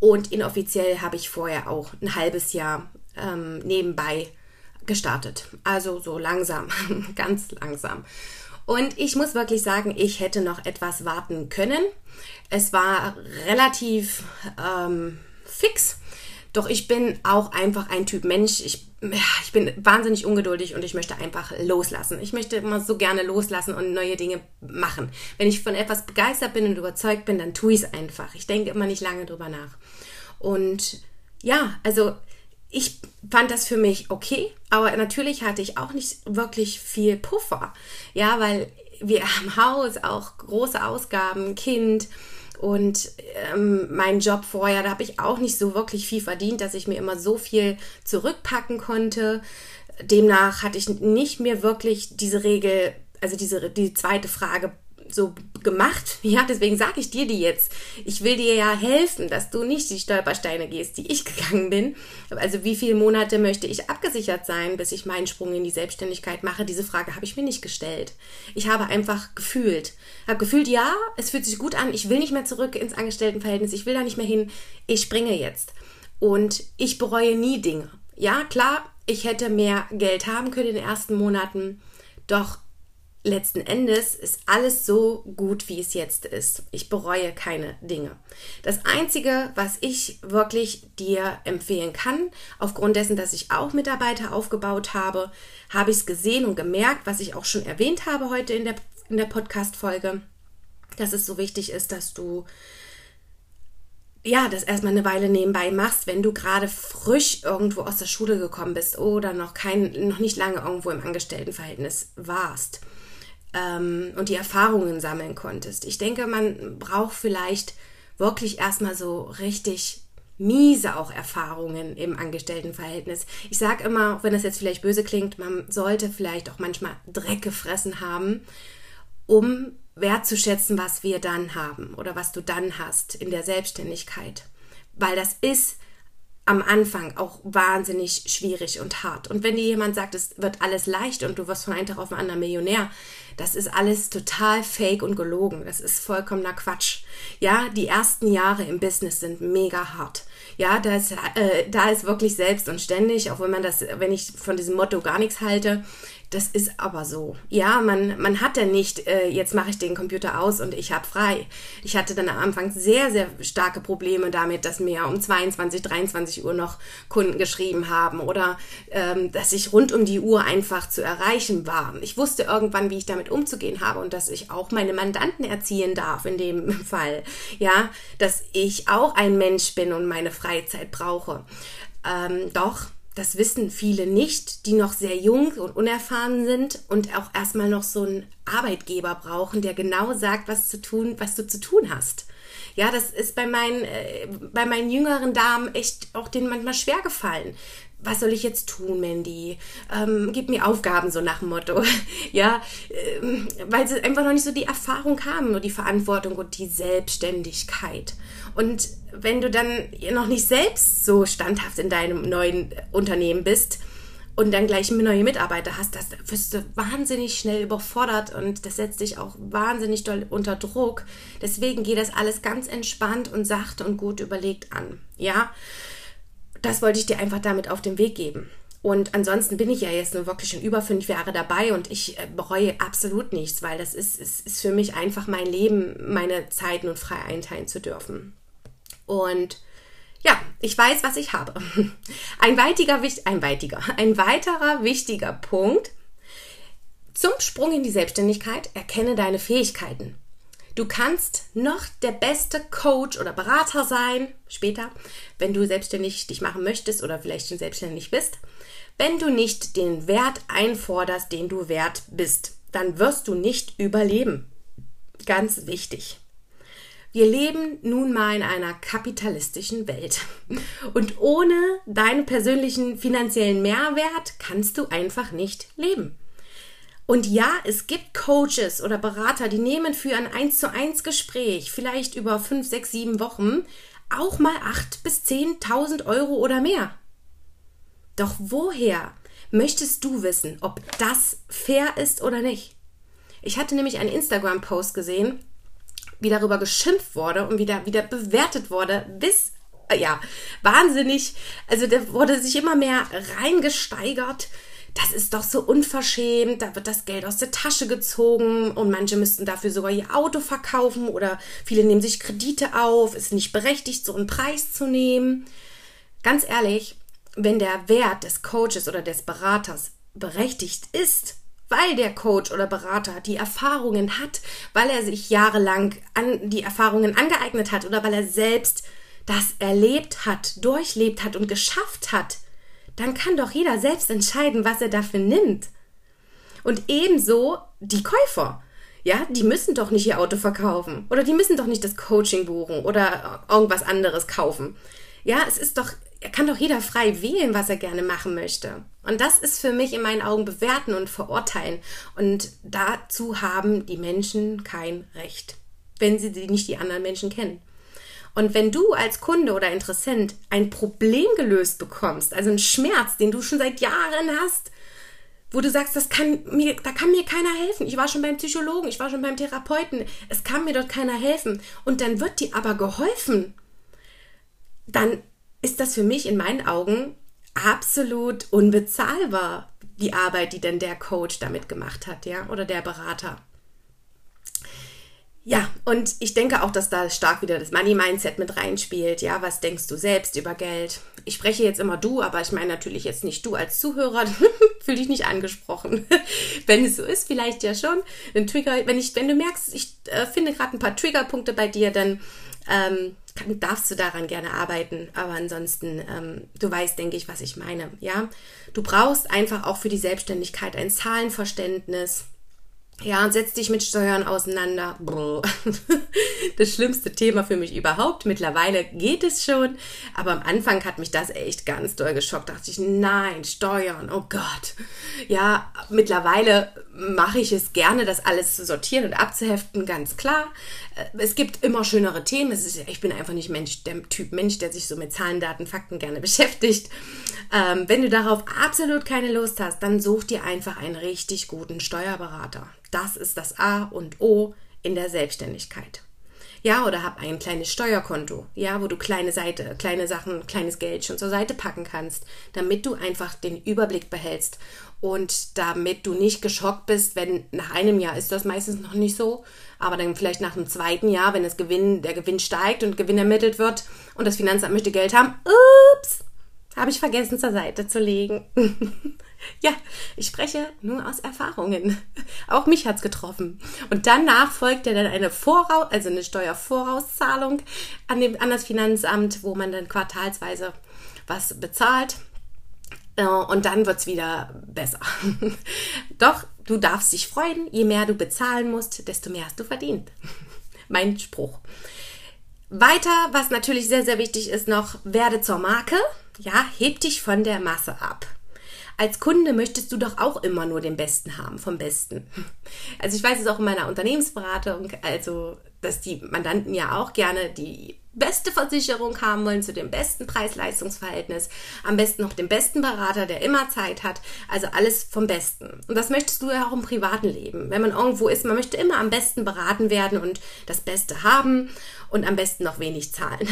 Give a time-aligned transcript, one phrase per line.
[0.01, 4.29] Und inoffiziell habe ich vorher auch ein halbes Jahr ähm, nebenbei
[4.87, 5.49] gestartet.
[5.65, 6.69] Also so langsam,
[7.15, 8.05] ganz langsam.
[8.67, 11.83] Und ich muss wirklich sagen, ich hätte noch etwas warten können.
[12.51, 13.17] Es war
[13.47, 14.25] relativ
[14.63, 15.99] ähm, fix.
[16.53, 18.61] Doch ich bin auch einfach ein Typ Mensch.
[18.61, 22.19] Ich ich bin wahnsinnig ungeduldig und ich möchte einfach loslassen.
[22.21, 25.11] Ich möchte immer so gerne loslassen und neue Dinge machen.
[25.37, 28.35] Wenn ich von etwas begeistert bin und überzeugt bin, dann tue ich es einfach.
[28.35, 29.77] Ich denke immer nicht lange drüber nach.
[30.41, 31.01] Und
[31.43, 32.17] ja, also
[32.71, 32.99] ich
[33.31, 37.73] fand das für mich okay, aber natürlich hatte ich auch nicht wirklich viel Puffer.
[38.15, 42.09] Ja, weil wir am Haus auch große Ausgaben, Kind,
[42.61, 43.13] und
[43.53, 46.89] ähm, mein Job vorher, da habe ich auch nicht so wirklich viel verdient, dass ich
[46.89, 49.43] mir immer so viel zurückpacken konnte.
[50.03, 54.73] Demnach hatte ich nicht mehr wirklich diese Regel, also diese die zweite Frage
[55.15, 56.19] so gemacht.
[56.29, 57.73] Ja, deswegen sage ich dir die jetzt.
[58.05, 61.97] Ich will dir ja helfen, dass du nicht die Stolpersteine gehst, die ich gegangen bin.
[62.31, 66.43] Also wie viele Monate möchte ich abgesichert sein, bis ich meinen Sprung in die Selbstständigkeit
[66.43, 66.65] mache?
[66.65, 68.13] Diese Frage habe ich mir nicht gestellt.
[68.55, 69.95] Ich habe einfach gefühlt.
[70.27, 71.95] Habe gefühlt, ja, es fühlt sich gut an.
[71.95, 73.73] Ich will nicht mehr zurück ins Angestelltenverhältnis.
[73.73, 74.51] Ich will da nicht mehr hin.
[74.87, 75.73] Ich springe jetzt.
[76.19, 77.91] Und ich bereue nie Dinge.
[78.17, 81.81] Ja, klar, ich hätte mehr Geld haben können in den ersten Monaten.
[82.27, 82.59] Doch
[83.29, 86.65] letzten Endes ist alles so gut, wie es jetzt ist.
[86.71, 88.17] Ich bereue keine Dinge.
[88.63, 94.95] Das Einzige, was ich wirklich dir empfehlen kann, aufgrund dessen, dass ich auch Mitarbeiter aufgebaut
[94.95, 95.31] habe,
[95.71, 98.75] habe ich es gesehen und gemerkt, was ich auch schon erwähnt habe heute in der,
[99.09, 100.23] in der Podcast-Folge,
[100.97, 102.45] dass es so wichtig ist, dass du
[104.25, 108.39] ja, das erstmal eine Weile nebenbei machst, wenn du gerade frisch irgendwo aus der Schule
[108.39, 112.81] gekommen bist oder noch kein, noch nicht lange irgendwo im Angestelltenverhältnis warst
[113.55, 115.85] ähm, und die Erfahrungen sammeln konntest.
[115.85, 117.75] Ich denke, man braucht vielleicht
[118.19, 120.03] wirklich erstmal so richtig
[120.39, 123.27] miese auch Erfahrungen im Angestelltenverhältnis.
[123.51, 126.93] Ich sage immer, auch wenn das jetzt vielleicht böse klingt, man sollte vielleicht auch manchmal
[127.13, 128.41] Dreck gefressen haben,
[129.27, 134.45] um wertzuschätzen, was wir dann haben oder was du dann hast in der Selbstständigkeit.
[134.95, 135.79] Weil das ist
[136.49, 139.29] am Anfang auch wahnsinnig schwierig und hart.
[139.29, 141.99] Und wenn dir jemand sagt, es wird alles leicht und du wirst von einem Tag
[141.99, 142.91] auf den anderen Millionär,
[143.37, 145.63] das ist alles total fake und gelogen.
[145.67, 147.03] Das ist vollkommener Quatsch.
[147.39, 150.25] Ja, die ersten Jahre im Business sind mega hart.
[150.57, 154.11] Ja, da ist, äh, da ist wirklich selbst und ständig, auch wenn man das, wenn
[154.11, 155.85] ich von diesem Motto gar nichts halte,
[156.31, 157.37] das ist aber so.
[157.49, 160.93] Ja, man, man hat ja nicht, äh, jetzt mache ich den Computer aus und ich
[160.93, 161.47] habe frei.
[161.83, 166.45] Ich hatte dann am Anfang sehr, sehr starke Probleme damit, dass mir um 22, 23
[166.45, 166.77] Uhr noch
[167.09, 168.59] Kunden geschrieben haben oder
[168.91, 171.95] ähm, dass ich rund um die Uhr einfach zu erreichen war.
[172.03, 175.95] Ich wusste irgendwann, wie ich damit umzugehen habe und dass ich auch meine Mandanten erziehen
[175.95, 177.23] darf in dem Fall.
[177.59, 181.45] Ja, dass ich auch ein Mensch bin und meine Freizeit brauche.
[182.05, 182.87] Ähm, doch
[183.19, 187.83] das wissen viele nicht, die noch sehr jung und unerfahren sind und auch erstmal noch
[187.83, 192.27] so einen Arbeitgeber brauchen, der genau sagt, was zu tun, was du zu tun hast.
[192.77, 197.01] Ja, das ist bei meinen, äh, bei meinen jüngeren Damen echt auch denen manchmal schwer
[197.03, 197.57] gefallen
[198.01, 199.59] was soll ich jetzt tun, Mandy?
[199.93, 201.83] Ähm, gib mir Aufgaben, so nach dem Motto.
[202.33, 202.63] ja,
[203.21, 206.69] ähm, weil sie einfach noch nicht so die Erfahrung haben, nur die Verantwortung und die
[206.69, 208.15] Selbstständigkeit.
[208.55, 213.81] Und wenn du dann noch nicht selbst so standhaft in deinem neuen Unternehmen bist
[214.37, 219.01] und dann gleich neue Mitarbeiter hast, das wirst du wahnsinnig schnell überfordert und das setzt
[219.01, 221.05] dich auch wahnsinnig doll unter Druck.
[221.43, 225.01] Deswegen geht das alles ganz entspannt und sachte und gut überlegt an.
[225.17, 225.51] Ja,
[226.63, 228.49] das wollte ich dir einfach damit auf den Weg geben.
[228.81, 232.19] Und ansonsten bin ich ja jetzt nur wirklich schon über fünf Jahre dabei und ich
[232.19, 236.49] äh, bereue absolut nichts, weil das ist, ist, ist für mich einfach mein Leben, meine
[236.49, 238.35] Zeiten und frei einteilen zu dürfen.
[239.07, 239.61] Und
[240.23, 241.55] ja, ich weiß, was ich habe.
[242.39, 245.93] Ein weitiger, ein weitiger, ein weiterer wichtiger Punkt
[247.15, 250.17] zum Sprung in die Selbstständigkeit, erkenne deine Fähigkeiten.
[250.79, 254.93] Du kannst noch der beste Coach oder Berater sein, später,
[255.41, 258.39] wenn du selbstständig dich machen möchtest oder vielleicht schon selbstständig bist.
[258.97, 264.47] Wenn du nicht den Wert einforderst, den du wert bist, dann wirst du nicht überleben.
[265.27, 266.21] Ganz wichtig.
[267.11, 270.21] Wir leben nun mal in einer kapitalistischen Welt.
[270.95, 276.17] Und ohne deinen persönlichen finanziellen Mehrwert kannst du einfach nicht leben.
[277.11, 281.73] Und ja, es gibt Coaches oder Berater, die nehmen für ein 1 zu 1 Gespräch,
[281.73, 283.65] vielleicht über 5, 6, 7 Wochen,
[284.15, 286.95] auch mal 8 bis 10.000 Euro oder mehr.
[288.15, 289.15] Doch woher
[289.51, 292.77] möchtest du wissen, ob das fair ist oder nicht?
[293.41, 295.41] Ich hatte nämlich einen Instagram-Post gesehen,
[296.21, 299.53] wie darüber geschimpft wurde und wieder, wieder bewertet wurde, bis,
[299.97, 300.21] ja,
[300.61, 301.37] wahnsinnig.
[301.69, 303.07] Also da wurde sich immer mehr
[303.41, 304.49] reingesteigert
[305.01, 309.17] das ist doch so unverschämt, da wird das Geld aus der Tasche gezogen und manche
[309.17, 314.05] müssten dafür sogar ihr Auto verkaufen oder viele nehmen sich Kredite auf, ist nicht berechtigt,
[314.05, 315.47] so einen Preis zu nehmen.
[316.25, 316.97] Ganz ehrlich,
[317.37, 321.37] wenn der Wert des Coaches oder des Beraters berechtigt ist,
[321.69, 324.41] weil der Coach oder Berater die Erfahrungen hat,
[324.73, 328.83] weil er sich jahrelang an die Erfahrungen angeeignet hat oder weil er selbst
[329.27, 332.39] das erlebt hat, durchlebt hat und geschafft hat,
[332.99, 335.69] dann kann doch jeder selbst entscheiden, was er dafür nimmt.
[336.65, 338.63] Und ebenso die Käufer.
[339.05, 342.45] Ja, die müssen doch nicht ihr Auto verkaufen oder die müssen doch nicht das Coaching
[342.45, 344.77] buchen oder irgendwas anderes kaufen.
[345.25, 348.85] Ja, es ist doch, er kann doch jeder frei wählen, was er gerne machen möchte.
[349.03, 351.79] Und das ist für mich in meinen Augen bewerten und verurteilen.
[352.17, 355.57] Und dazu haben die Menschen kein Recht,
[355.99, 357.63] wenn sie nicht die anderen Menschen kennen.
[358.39, 363.33] Und wenn du als Kunde oder Interessent ein Problem gelöst bekommst, also einen Schmerz, den
[363.33, 364.71] du schon seit Jahren hast,
[365.51, 367.89] wo du sagst, das kann mir, da kann mir keiner helfen.
[367.89, 371.19] Ich war schon beim Psychologen, ich war schon beim Therapeuten, es kann mir dort keiner
[371.19, 371.61] helfen.
[371.85, 373.55] Und dann wird dir aber geholfen.
[374.87, 375.21] Dann
[375.61, 377.17] ist das für mich in meinen Augen
[377.55, 383.39] absolut unbezahlbar, die Arbeit, die denn der Coach damit gemacht hat, ja, oder der Berater.
[385.49, 389.23] Ja, und ich denke auch, dass da stark wieder das Money-Mindset mit reinspielt.
[389.23, 391.01] Ja, was denkst du selbst über Geld?
[391.25, 394.27] Ich spreche jetzt immer du, aber ich meine natürlich jetzt nicht du als Zuhörer.
[394.85, 396.07] Fühl dich nicht angesprochen.
[396.67, 398.03] wenn es so ist, vielleicht ja schon.
[398.35, 401.67] Ein Trigger, wenn ich, wenn du merkst, ich äh, finde gerade ein paar Triggerpunkte bei
[401.67, 402.21] dir, dann
[402.71, 405.09] ähm, kann, darfst du daran gerne arbeiten.
[405.15, 407.91] Aber ansonsten, ähm, du weißt, denke ich, was ich meine.
[408.01, 408.29] Ja,
[408.75, 412.27] du brauchst einfach auch für die Selbstständigkeit ein Zahlenverständnis
[413.03, 414.97] ja, und setz dich mit Steuern auseinander.
[416.57, 418.27] Das schlimmste Thema für mich überhaupt.
[418.27, 419.77] Mittlerweile geht es schon,
[420.15, 422.49] aber am Anfang hat mich das echt ganz doll geschockt.
[422.49, 424.75] Da dachte ich, nein, Steuern, oh Gott.
[425.29, 430.47] Ja, mittlerweile mache ich es gerne, das alles zu sortieren und abzuheften, ganz klar.
[430.97, 432.53] Äh, es gibt immer schönere Themen.
[432.53, 435.67] Ist, ich bin einfach nicht Mensch, der Typ Mensch, der sich so mit Zahlen, Daten,
[435.67, 436.91] Fakten gerne beschäftigt.
[437.53, 441.81] Ähm, wenn du darauf absolut keine Lust hast, dann such dir einfach einen richtig guten
[441.81, 442.69] Steuerberater.
[442.91, 446.03] Das ist das A und O in der Selbstständigkeit.
[446.63, 451.05] Ja, oder hab ein kleines Steuerkonto, ja, wo du kleine Seite, kleine Sachen, kleines Geld
[451.05, 454.59] schon zur Seite packen kannst, damit du einfach den Überblick behältst
[455.01, 459.17] und damit du nicht geschockt bist, wenn nach einem Jahr ist das meistens noch nicht
[459.17, 459.45] so,
[459.79, 463.19] aber dann vielleicht nach dem zweiten Jahr, wenn das Gewinn, der Gewinn steigt und Gewinn
[463.19, 463.85] ermittelt wird
[464.15, 466.25] und das Finanzamt möchte Geld haben, ups,
[466.77, 468.47] habe ich vergessen zur Seite zu legen.
[469.61, 469.71] Ja,
[470.17, 471.97] ich spreche nur aus Erfahrungen.
[472.49, 473.61] Auch mich hat's getroffen.
[473.89, 477.63] Und danach folgt ja dann eine Voraus, also eine Steuervorauszahlung
[478.09, 480.73] an, dem, an das Finanzamt, wo man dann quartalsweise
[481.27, 482.17] was bezahlt.
[483.19, 485.01] Äh, und dann wird es wieder besser.
[486.19, 487.69] Doch, du darfst dich freuen.
[487.73, 490.11] Je mehr du bezahlen musst, desto mehr hast du verdient.
[490.89, 491.59] mein Spruch.
[492.71, 495.97] Weiter, was natürlich sehr, sehr wichtig ist noch, werde zur Marke.
[496.39, 498.27] Ja, heb dich von der Masse ab.
[498.97, 502.27] Als Kunde möchtest du doch auch immer nur den Besten haben, vom Besten.
[503.01, 507.51] Also ich weiß es auch in meiner Unternehmensberatung, also dass die Mandanten ja auch gerne
[507.51, 511.49] die beste Versicherung haben wollen zu dem besten Preis-Leistungs-Verhältnis,
[511.85, 515.81] am besten noch den besten Berater, der immer Zeit hat, also alles vom Besten.
[515.87, 517.71] Und das möchtest du ja auch im privaten Leben.
[517.71, 521.71] Wenn man irgendwo ist, man möchte immer am besten beraten werden und das Beste haben
[522.11, 523.49] und am besten noch wenig zahlen.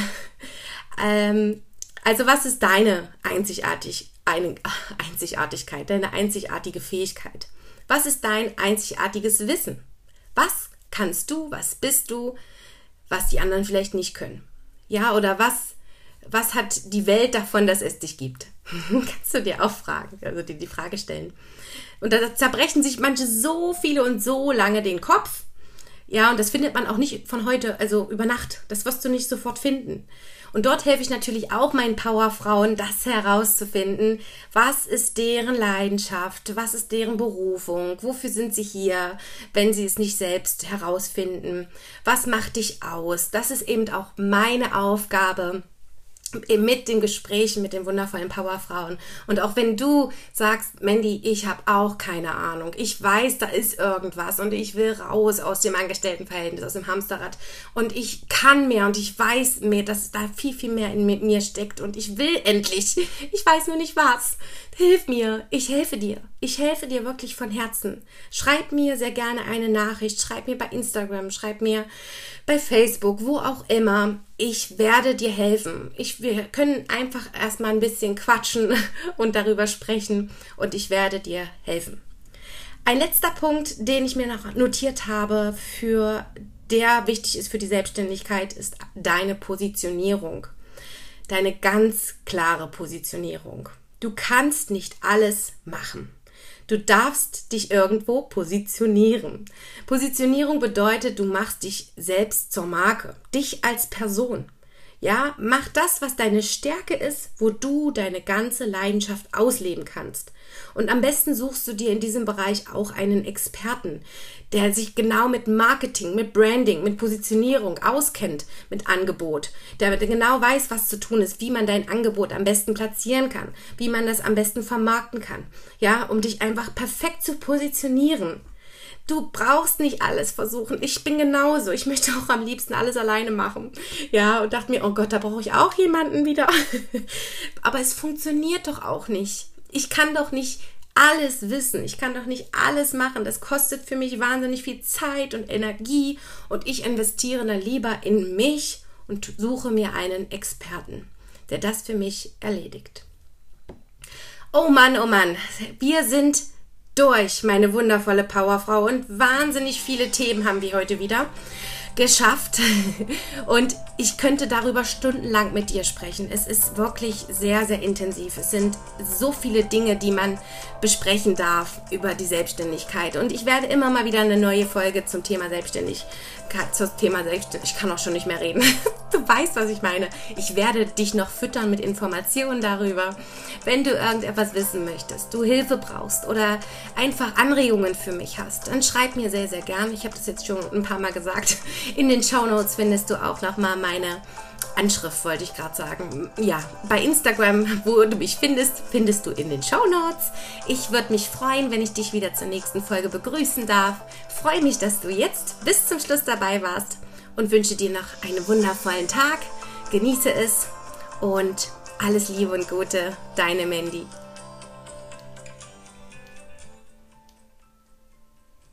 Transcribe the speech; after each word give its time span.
ähm, 1.02 1.62
also 2.04 2.26
was 2.26 2.46
ist 2.46 2.62
deine 2.62 3.12
Einzigartig 3.22 4.10
eine 4.24 4.54
Einzigartigkeit, 5.10 5.90
deine 5.90 6.12
einzigartige 6.12 6.80
Fähigkeit? 6.80 7.48
Was 7.88 8.06
ist 8.06 8.24
dein 8.24 8.56
einzigartiges 8.58 9.46
Wissen? 9.46 9.82
Was 10.34 10.70
kannst 10.90 11.30
du, 11.30 11.50
was 11.50 11.74
bist 11.74 12.10
du, 12.10 12.36
was 13.08 13.28
die 13.28 13.40
anderen 13.40 13.64
vielleicht 13.64 13.94
nicht 13.94 14.14
können? 14.14 14.46
Ja, 14.88 15.14
oder 15.14 15.38
was, 15.38 15.74
was 16.28 16.54
hat 16.54 16.92
die 16.92 17.06
Welt 17.06 17.34
davon, 17.34 17.66
dass 17.66 17.82
es 17.82 17.98
dich 17.98 18.16
gibt? 18.16 18.46
Kannst 18.90 19.34
du 19.34 19.42
dir 19.42 19.62
auch 19.62 19.70
fragen, 19.70 20.18
also 20.24 20.42
dir 20.42 20.56
die 20.56 20.66
Frage 20.66 20.98
stellen. 20.98 21.32
Und 22.00 22.12
da 22.12 22.34
zerbrechen 22.34 22.82
sich 22.82 22.98
manche 22.98 23.26
so 23.26 23.74
viele 23.74 24.04
und 24.04 24.22
so 24.22 24.52
lange 24.52 24.82
den 24.82 25.00
Kopf. 25.00 25.44
Ja, 26.08 26.30
und 26.30 26.38
das 26.38 26.50
findet 26.50 26.74
man 26.74 26.86
auch 26.86 26.98
nicht 26.98 27.26
von 27.26 27.46
heute, 27.46 27.80
also 27.80 28.08
über 28.10 28.26
Nacht. 28.26 28.62
Das 28.68 28.84
wirst 28.84 29.04
du 29.04 29.08
nicht 29.08 29.28
sofort 29.28 29.58
finden. 29.58 30.06
Und 30.52 30.66
dort 30.66 30.84
helfe 30.84 31.02
ich 31.02 31.10
natürlich 31.10 31.52
auch 31.52 31.72
meinen 31.72 31.96
Powerfrauen, 31.96 32.76
das 32.76 33.06
herauszufinden. 33.06 34.20
Was 34.52 34.86
ist 34.86 35.18
deren 35.18 35.54
Leidenschaft? 35.54 36.56
Was 36.56 36.74
ist 36.74 36.92
deren 36.92 37.16
Berufung? 37.16 37.96
Wofür 38.02 38.30
sind 38.30 38.54
sie 38.54 38.62
hier, 38.62 39.18
wenn 39.52 39.72
sie 39.72 39.84
es 39.84 39.98
nicht 39.98 40.16
selbst 40.16 40.70
herausfinden? 40.70 41.68
Was 42.04 42.26
macht 42.26 42.56
dich 42.56 42.82
aus? 42.82 43.30
Das 43.30 43.50
ist 43.50 43.62
eben 43.62 43.88
auch 43.90 44.12
meine 44.16 44.76
Aufgabe 44.76 45.62
mit 46.58 46.88
den 46.88 47.00
Gesprächen 47.00 47.62
mit 47.62 47.72
den 47.72 47.86
wundervollen 47.86 48.28
Powerfrauen. 48.28 48.98
Und 49.26 49.40
auch 49.40 49.56
wenn 49.56 49.76
du 49.76 50.12
sagst, 50.32 50.82
Mandy, 50.82 51.20
ich 51.24 51.46
habe 51.46 51.62
auch 51.66 51.98
keine 51.98 52.34
Ahnung, 52.34 52.72
ich 52.76 53.00
weiß, 53.02 53.38
da 53.38 53.46
ist 53.46 53.78
irgendwas 53.78 54.40
und 54.40 54.52
ich 54.52 54.74
will 54.74 54.92
raus 54.92 55.40
aus 55.40 55.60
dem 55.60 55.74
Angestelltenverhältnis, 55.74 56.64
aus 56.64 56.74
dem 56.74 56.86
Hamsterrad 56.86 57.38
und 57.74 57.94
ich 57.96 58.28
kann 58.28 58.68
mehr 58.68 58.86
und 58.86 58.96
ich 58.96 59.18
weiß 59.18 59.60
mehr, 59.60 59.82
dass 59.82 60.10
da 60.10 60.28
viel, 60.34 60.54
viel 60.54 60.72
mehr 60.72 60.92
in 60.92 61.06
mir 61.06 61.40
steckt 61.40 61.80
und 61.80 61.96
ich 61.96 62.16
will 62.18 62.40
endlich. 62.44 62.96
Ich 63.32 63.44
weiß 63.44 63.66
nur 63.66 63.76
nicht 63.76 63.96
was. 63.96 64.38
Hilf 64.76 65.08
mir, 65.08 65.46
ich 65.50 65.68
helfe 65.68 65.96
dir. 65.96 66.20
Ich 66.40 66.58
helfe 66.58 66.86
dir 66.86 67.04
wirklich 67.04 67.34
von 67.34 67.50
Herzen. 67.50 68.02
Schreib 68.30 68.72
mir 68.72 68.96
sehr 68.96 69.10
gerne 69.10 69.42
eine 69.44 69.68
Nachricht, 69.68 70.20
schreib 70.20 70.46
mir 70.46 70.58
bei 70.58 70.66
Instagram, 70.66 71.30
schreib 71.30 71.62
mir 71.62 71.86
bei 72.46 72.58
Facebook, 72.58 73.20
wo 73.20 73.38
auch 73.38 73.68
immer. 73.68 74.20
Ich 74.38 74.78
werde 74.78 75.14
dir 75.14 75.30
helfen. 75.30 75.90
Ich, 75.96 76.22
wir 76.22 76.44
können 76.44 76.84
einfach 76.88 77.26
erstmal 77.38 77.72
ein 77.72 77.80
bisschen 77.80 78.14
quatschen 78.14 78.72
und 79.16 79.34
darüber 79.34 79.66
sprechen 79.66 80.30
und 80.56 80.74
ich 80.74 80.88
werde 80.88 81.20
dir 81.20 81.46
helfen. 81.62 82.00
Ein 82.84 82.98
letzter 82.98 83.30
Punkt, 83.30 83.88
den 83.88 84.04
ich 84.04 84.14
mir 84.14 84.28
noch 84.28 84.54
notiert 84.54 85.08
habe, 85.08 85.56
für 85.78 86.24
der 86.70 87.06
wichtig 87.06 87.36
ist 87.36 87.48
für 87.48 87.58
die 87.58 87.66
Selbstständigkeit, 87.66 88.52
ist 88.52 88.76
deine 88.94 89.34
Positionierung. 89.34 90.46
Deine 91.26 91.52
ganz 91.52 92.14
klare 92.24 92.68
Positionierung. 92.68 93.68
Du 93.98 94.12
kannst 94.14 94.70
nicht 94.70 94.96
alles 95.00 95.54
machen. 95.64 96.15
Du 96.66 96.78
darfst 96.78 97.52
dich 97.52 97.70
irgendwo 97.70 98.22
positionieren. 98.22 99.44
Positionierung 99.86 100.58
bedeutet, 100.58 101.18
du 101.18 101.24
machst 101.24 101.62
dich 101.62 101.92
selbst 101.96 102.52
zur 102.52 102.66
Marke, 102.66 103.14
dich 103.32 103.64
als 103.64 103.88
Person. 103.88 104.46
Ja, 105.00 105.34
mach 105.38 105.68
das, 105.68 106.02
was 106.02 106.16
deine 106.16 106.42
Stärke 106.42 106.94
ist, 106.94 107.30
wo 107.38 107.50
du 107.50 107.90
deine 107.90 108.20
ganze 108.20 108.64
Leidenschaft 108.64 109.26
ausleben 109.32 109.84
kannst. 109.84 110.32
Und 110.74 110.90
am 110.90 111.00
besten 111.00 111.34
suchst 111.34 111.66
du 111.68 111.72
dir 111.72 111.90
in 111.90 112.00
diesem 112.00 112.24
Bereich 112.24 112.64
auch 112.72 112.92
einen 112.92 113.24
Experten, 113.24 114.00
der 114.52 114.72
sich 114.72 114.94
genau 114.94 115.28
mit 115.28 115.48
Marketing, 115.48 116.14
mit 116.14 116.32
Branding, 116.32 116.82
mit 116.84 116.98
Positionierung 116.98 117.78
auskennt, 117.82 118.46
mit 118.70 118.86
Angebot, 118.86 119.50
der 119.80 119.96
genau 119.96 120.40
weiß, 120.40 120.70
was 120.70 120.88
zu 120.88 121.00
tun 121.00 121.20
ist, 121.20 121.40
wie 121.40 121.50
man 121.50 121.66
dein 121.66 121.88
Angebot 121.88 122.32
am 122.32 122.44
besten 122.44 122.74
platzieren 122.74 123.28
kann, 123.28 123.48
wie 123.76 123.88
man 123.88 124.06
das 124.06 124.20
am 124.20 124.34
besten 124.34 124.62
vermarkten 124.62 125.20
kann. 125.20 125.44
Ja, 125.78 126.04
um 126.04 126.20
dich 126.20 126.42
einfach 126.42 126.74
perfekt 126.74 127.22
zu 127.24 127.36
positionieren. 127.36 128.40
Du 129.06 129.30
brauchst 129.30 129.78
nicht 129.78 130.02
alles 130.02 130.32
versuchen. 130.32 130.82
Ich 130.82 131.04
bin 131.04 131.16
genauso. 131.16 131.70
Ich 131.70 131.86
möchte 131.86 132.10
auch 132.12 132.28
am 132.28 132.44
liebsten 132.44 132.74
alles 132.74 132.96
alleine 132.96 133.30
machen. 133.30 133.70
Ja, 134.10 134.42
und 134.42 134.52
dachte 134.52 134.72
mir, 134.72 134.84
oh 134.84 134.94
Gott, 134.94 135.12
da 135.12 135.18
brauche 135.18 135.40
ich 135.40 135.52
auch 135.52 135.74
jemanden 135.74 136.24
wieder. 136.24 136.48
Aber 137.62 137.80
es 137.80 137.94
funktioniert 137.94 138.66
doch 138.66 138.84
auch 138.84 139.06
nicht. 139.06 139.46
Ich 139.76 139.90
kann 139.90 140.14
doch 140.14 140.32
nicht 140.32 140.60
alles 140.94 141.50
wissen. 141.50 141.84
Ich 141.84 141.98
kann 141.98 142.14
doch 142.14 142.24
nicht 142.24 142.46
alles 142.54 142.94
machen. 142.94 143.26
Das 143.26 143.40
kostet 143.40 143.86
für 143.86 143.94
mich 143.94 144.18
wahnsinnig 144.18 144.62
viel 144.62 144.80
Zeit 144.80 145.34
und 145.34 145.50
Energie 145.50 146.18
und 146.48 146.66
ich 146.66 146.86
investiere 146.86 147.44
dann 147.44 147.60
lieber 147.60 148.00
in 148.02 148.36
mich 148.36 148.80
und 149.06 149.30
suche 149.36 149.70
mir 149.70 149.92
einen 149.92 150.30
Experten, 150.30 151.06
der 151.50 151.58
das 151.58 151.82
für 151.82 151.94
mich 151.94 152.32
erledigt. 152.40 153.04
Oh 154.54 154.70
Mann, 154.70 154.98
oh 154.98 155.06
Mann, 155.06 155.36
wir 155.78 156.04
sind 156.04 156.42
durch, 156.94 157.42
meine 157.42 157.74
wundervolle 157.74 158.24
Powerfrau. 158.24 158.86
Und 158.86 159.04
wahnsinnig 159.10 159.82
viele 159.82 160.10
Themen 160.10 160.48
haben 160.48 160.62
wir 160.62 160.72
heute 160.72 160.98
wieder 161.00 161.26
geschafft. 161.96 162.60
Und 163.46 163.74
ich 163.96 164.18
könnte 164.18 164.46
darüber 164.46 164.84
stundenlang 164.84 165.52
mit 165.52 165.70
dir 165.70 165.82
sprechen. 165.82 166.30
Es 166.30 166.46
ist 166.46 166.76
wirklich 166.76 167.26
sehr, 167.28 167.66
sehr 167.66 167.82
intensiv. 167.82 168.36
Es 168.36 168.50
sind 168.50 168.76
so 169.18 169.32
viele 169.32 169.64
Dinge, 169.64 169.96
die 169.96 170.12
man 170.12 170.38
besprechen 170.80 171.34
darf 171.34 171.80
über 171.90 172.14
die 172.14 172.26
Selbstständigkeit. 172.26 173.16
Und 173.16 173.32
ich 173.32 173.46
werde 173.46 173.66
immer 173.66 173.90
mal 173.90 174.04
wieder 174.04 174.20
eine 174.20 174.36
neue 174.36 174.66
Folge 174.66 175.04
zum 175.06 175.22
Thema 175.22 175.48
Selbstständigkeit 175.48 176.06
zum 176.72 176.96
Thema 176.96 177.24
Selbstständigkeit. 177.24 177.64
Ich 177.64 177.76
kann 177.76 177.90
auch 177.90 177.98
schon 177.98 178.12
nicht 178.12 178.26
mehr 178.26 178.40
reden. 178.40 178.62
Du 179.16 179.26
weißt, 179.26 179.56
was 179.56 179.70
ich 179.70 179.80
meine. 179.80 180.10
Ich 180.36 180.56
werde 180.56 180.84
dich 180.84 181.14
noch 181.14 181.30
füttern 181.30 181.70
mit 181.70 181.80
Informationen 181.80 182.60
darüber. 182.60 183.16
Wenn 183.64 183.82
du 183.82 183.90
irgendetwas 183.92 184.52
wissen 184.52 184.84
möchtest, 184.84 185.32
du 185.32 185.42
Hilfe 185.42 185.78
brauchst 185.78 186.26
oder 186.26 186.58
einfach 186.96 187.34
Anregungen 187.36 187.94
für 187.94 188.12
mich 188.12 188.38
hast, 188.38 188.68
dann 188.68 188.82
schreib 188.82 189.16
mir 189.16 189.30
sehr, 189.30 189.48
sehr 189.48 189.62
gern. 189.62 189.90
Ich 189.90 190.04
habe 190.04 190.14
das 190.14 190.26
jetzt 190.26 190.46
schon 190.46 190.58
ein 190.70 190.82
paar 190.82 190.98
Mal 190.98 191.12
gesagt. 191.12 191.56
In 191.96 192.10
den 192.10 192.22
Show 192.22 192.44
Notes 192.44 192.74
findest 192.74 193.08
du 193.08 193.14
auch 193.14 193.40
nochmal 193.40 193.78
meine 193.78 194.20
Anschrift 194.74 195.24
wollte 195.24 195.44
ich 195.44 195.54
gerade 195.54 195.74
sagen. 195.74 196.28
Ja, 196.38 196.62
bei 196.86 197.00
Instagram, 197.00 197.80
wo 197.86 198.04
du 198.04 198.18
mich 198.18 198.36
findest, 198.36 198.82
findest 198.90 199.24
du 199.24 199.30
in 199.30 199.48
den 199.48 199.62
Show 199.62 199.86
Notes. 199.86 200.30
Ich 200.66 200.90
würde 200.90 201.10
mich 201.10 201.30
freuen, 201.30 201.70
wenn 201.70 201.80
ich 201.80 201.94
dich 201.94 202.12
wieder 202.12 202.34
zur 202.34 202.48
nächsten 202.48 202.82
Folge 202.82 203.08
begrüßen 203.08 203.66
darf. 203.66 203.94
Freue 204.28 204.60
mich, 204.60 204.76
dass 204.76 205.00
du 205.00 205.08
jetzt 205.08 205.64
bis 205.64 205.86
zum 205.86 206.00
Schluss 206.00 206.24
dabei 206.24 206.60
warst 206.60 206.98
und 207.36 207.50
wünsche 207.50 207.76
dir 207.76 207.90
noch 207.90 208.22
einen 208.22 208.46
wundervollen 208.48 209.08
Tag. 209.08 209.38
Genieße 209.90 210.32
es 210.32 210.66
und 211.20 211.68
alles 211.98 212.28
Liebe 212.28 212.52
und 212.52 212.68
Gute, 212.68 213.16
deine 213.36 213.66
Mandy. 213.66 214.06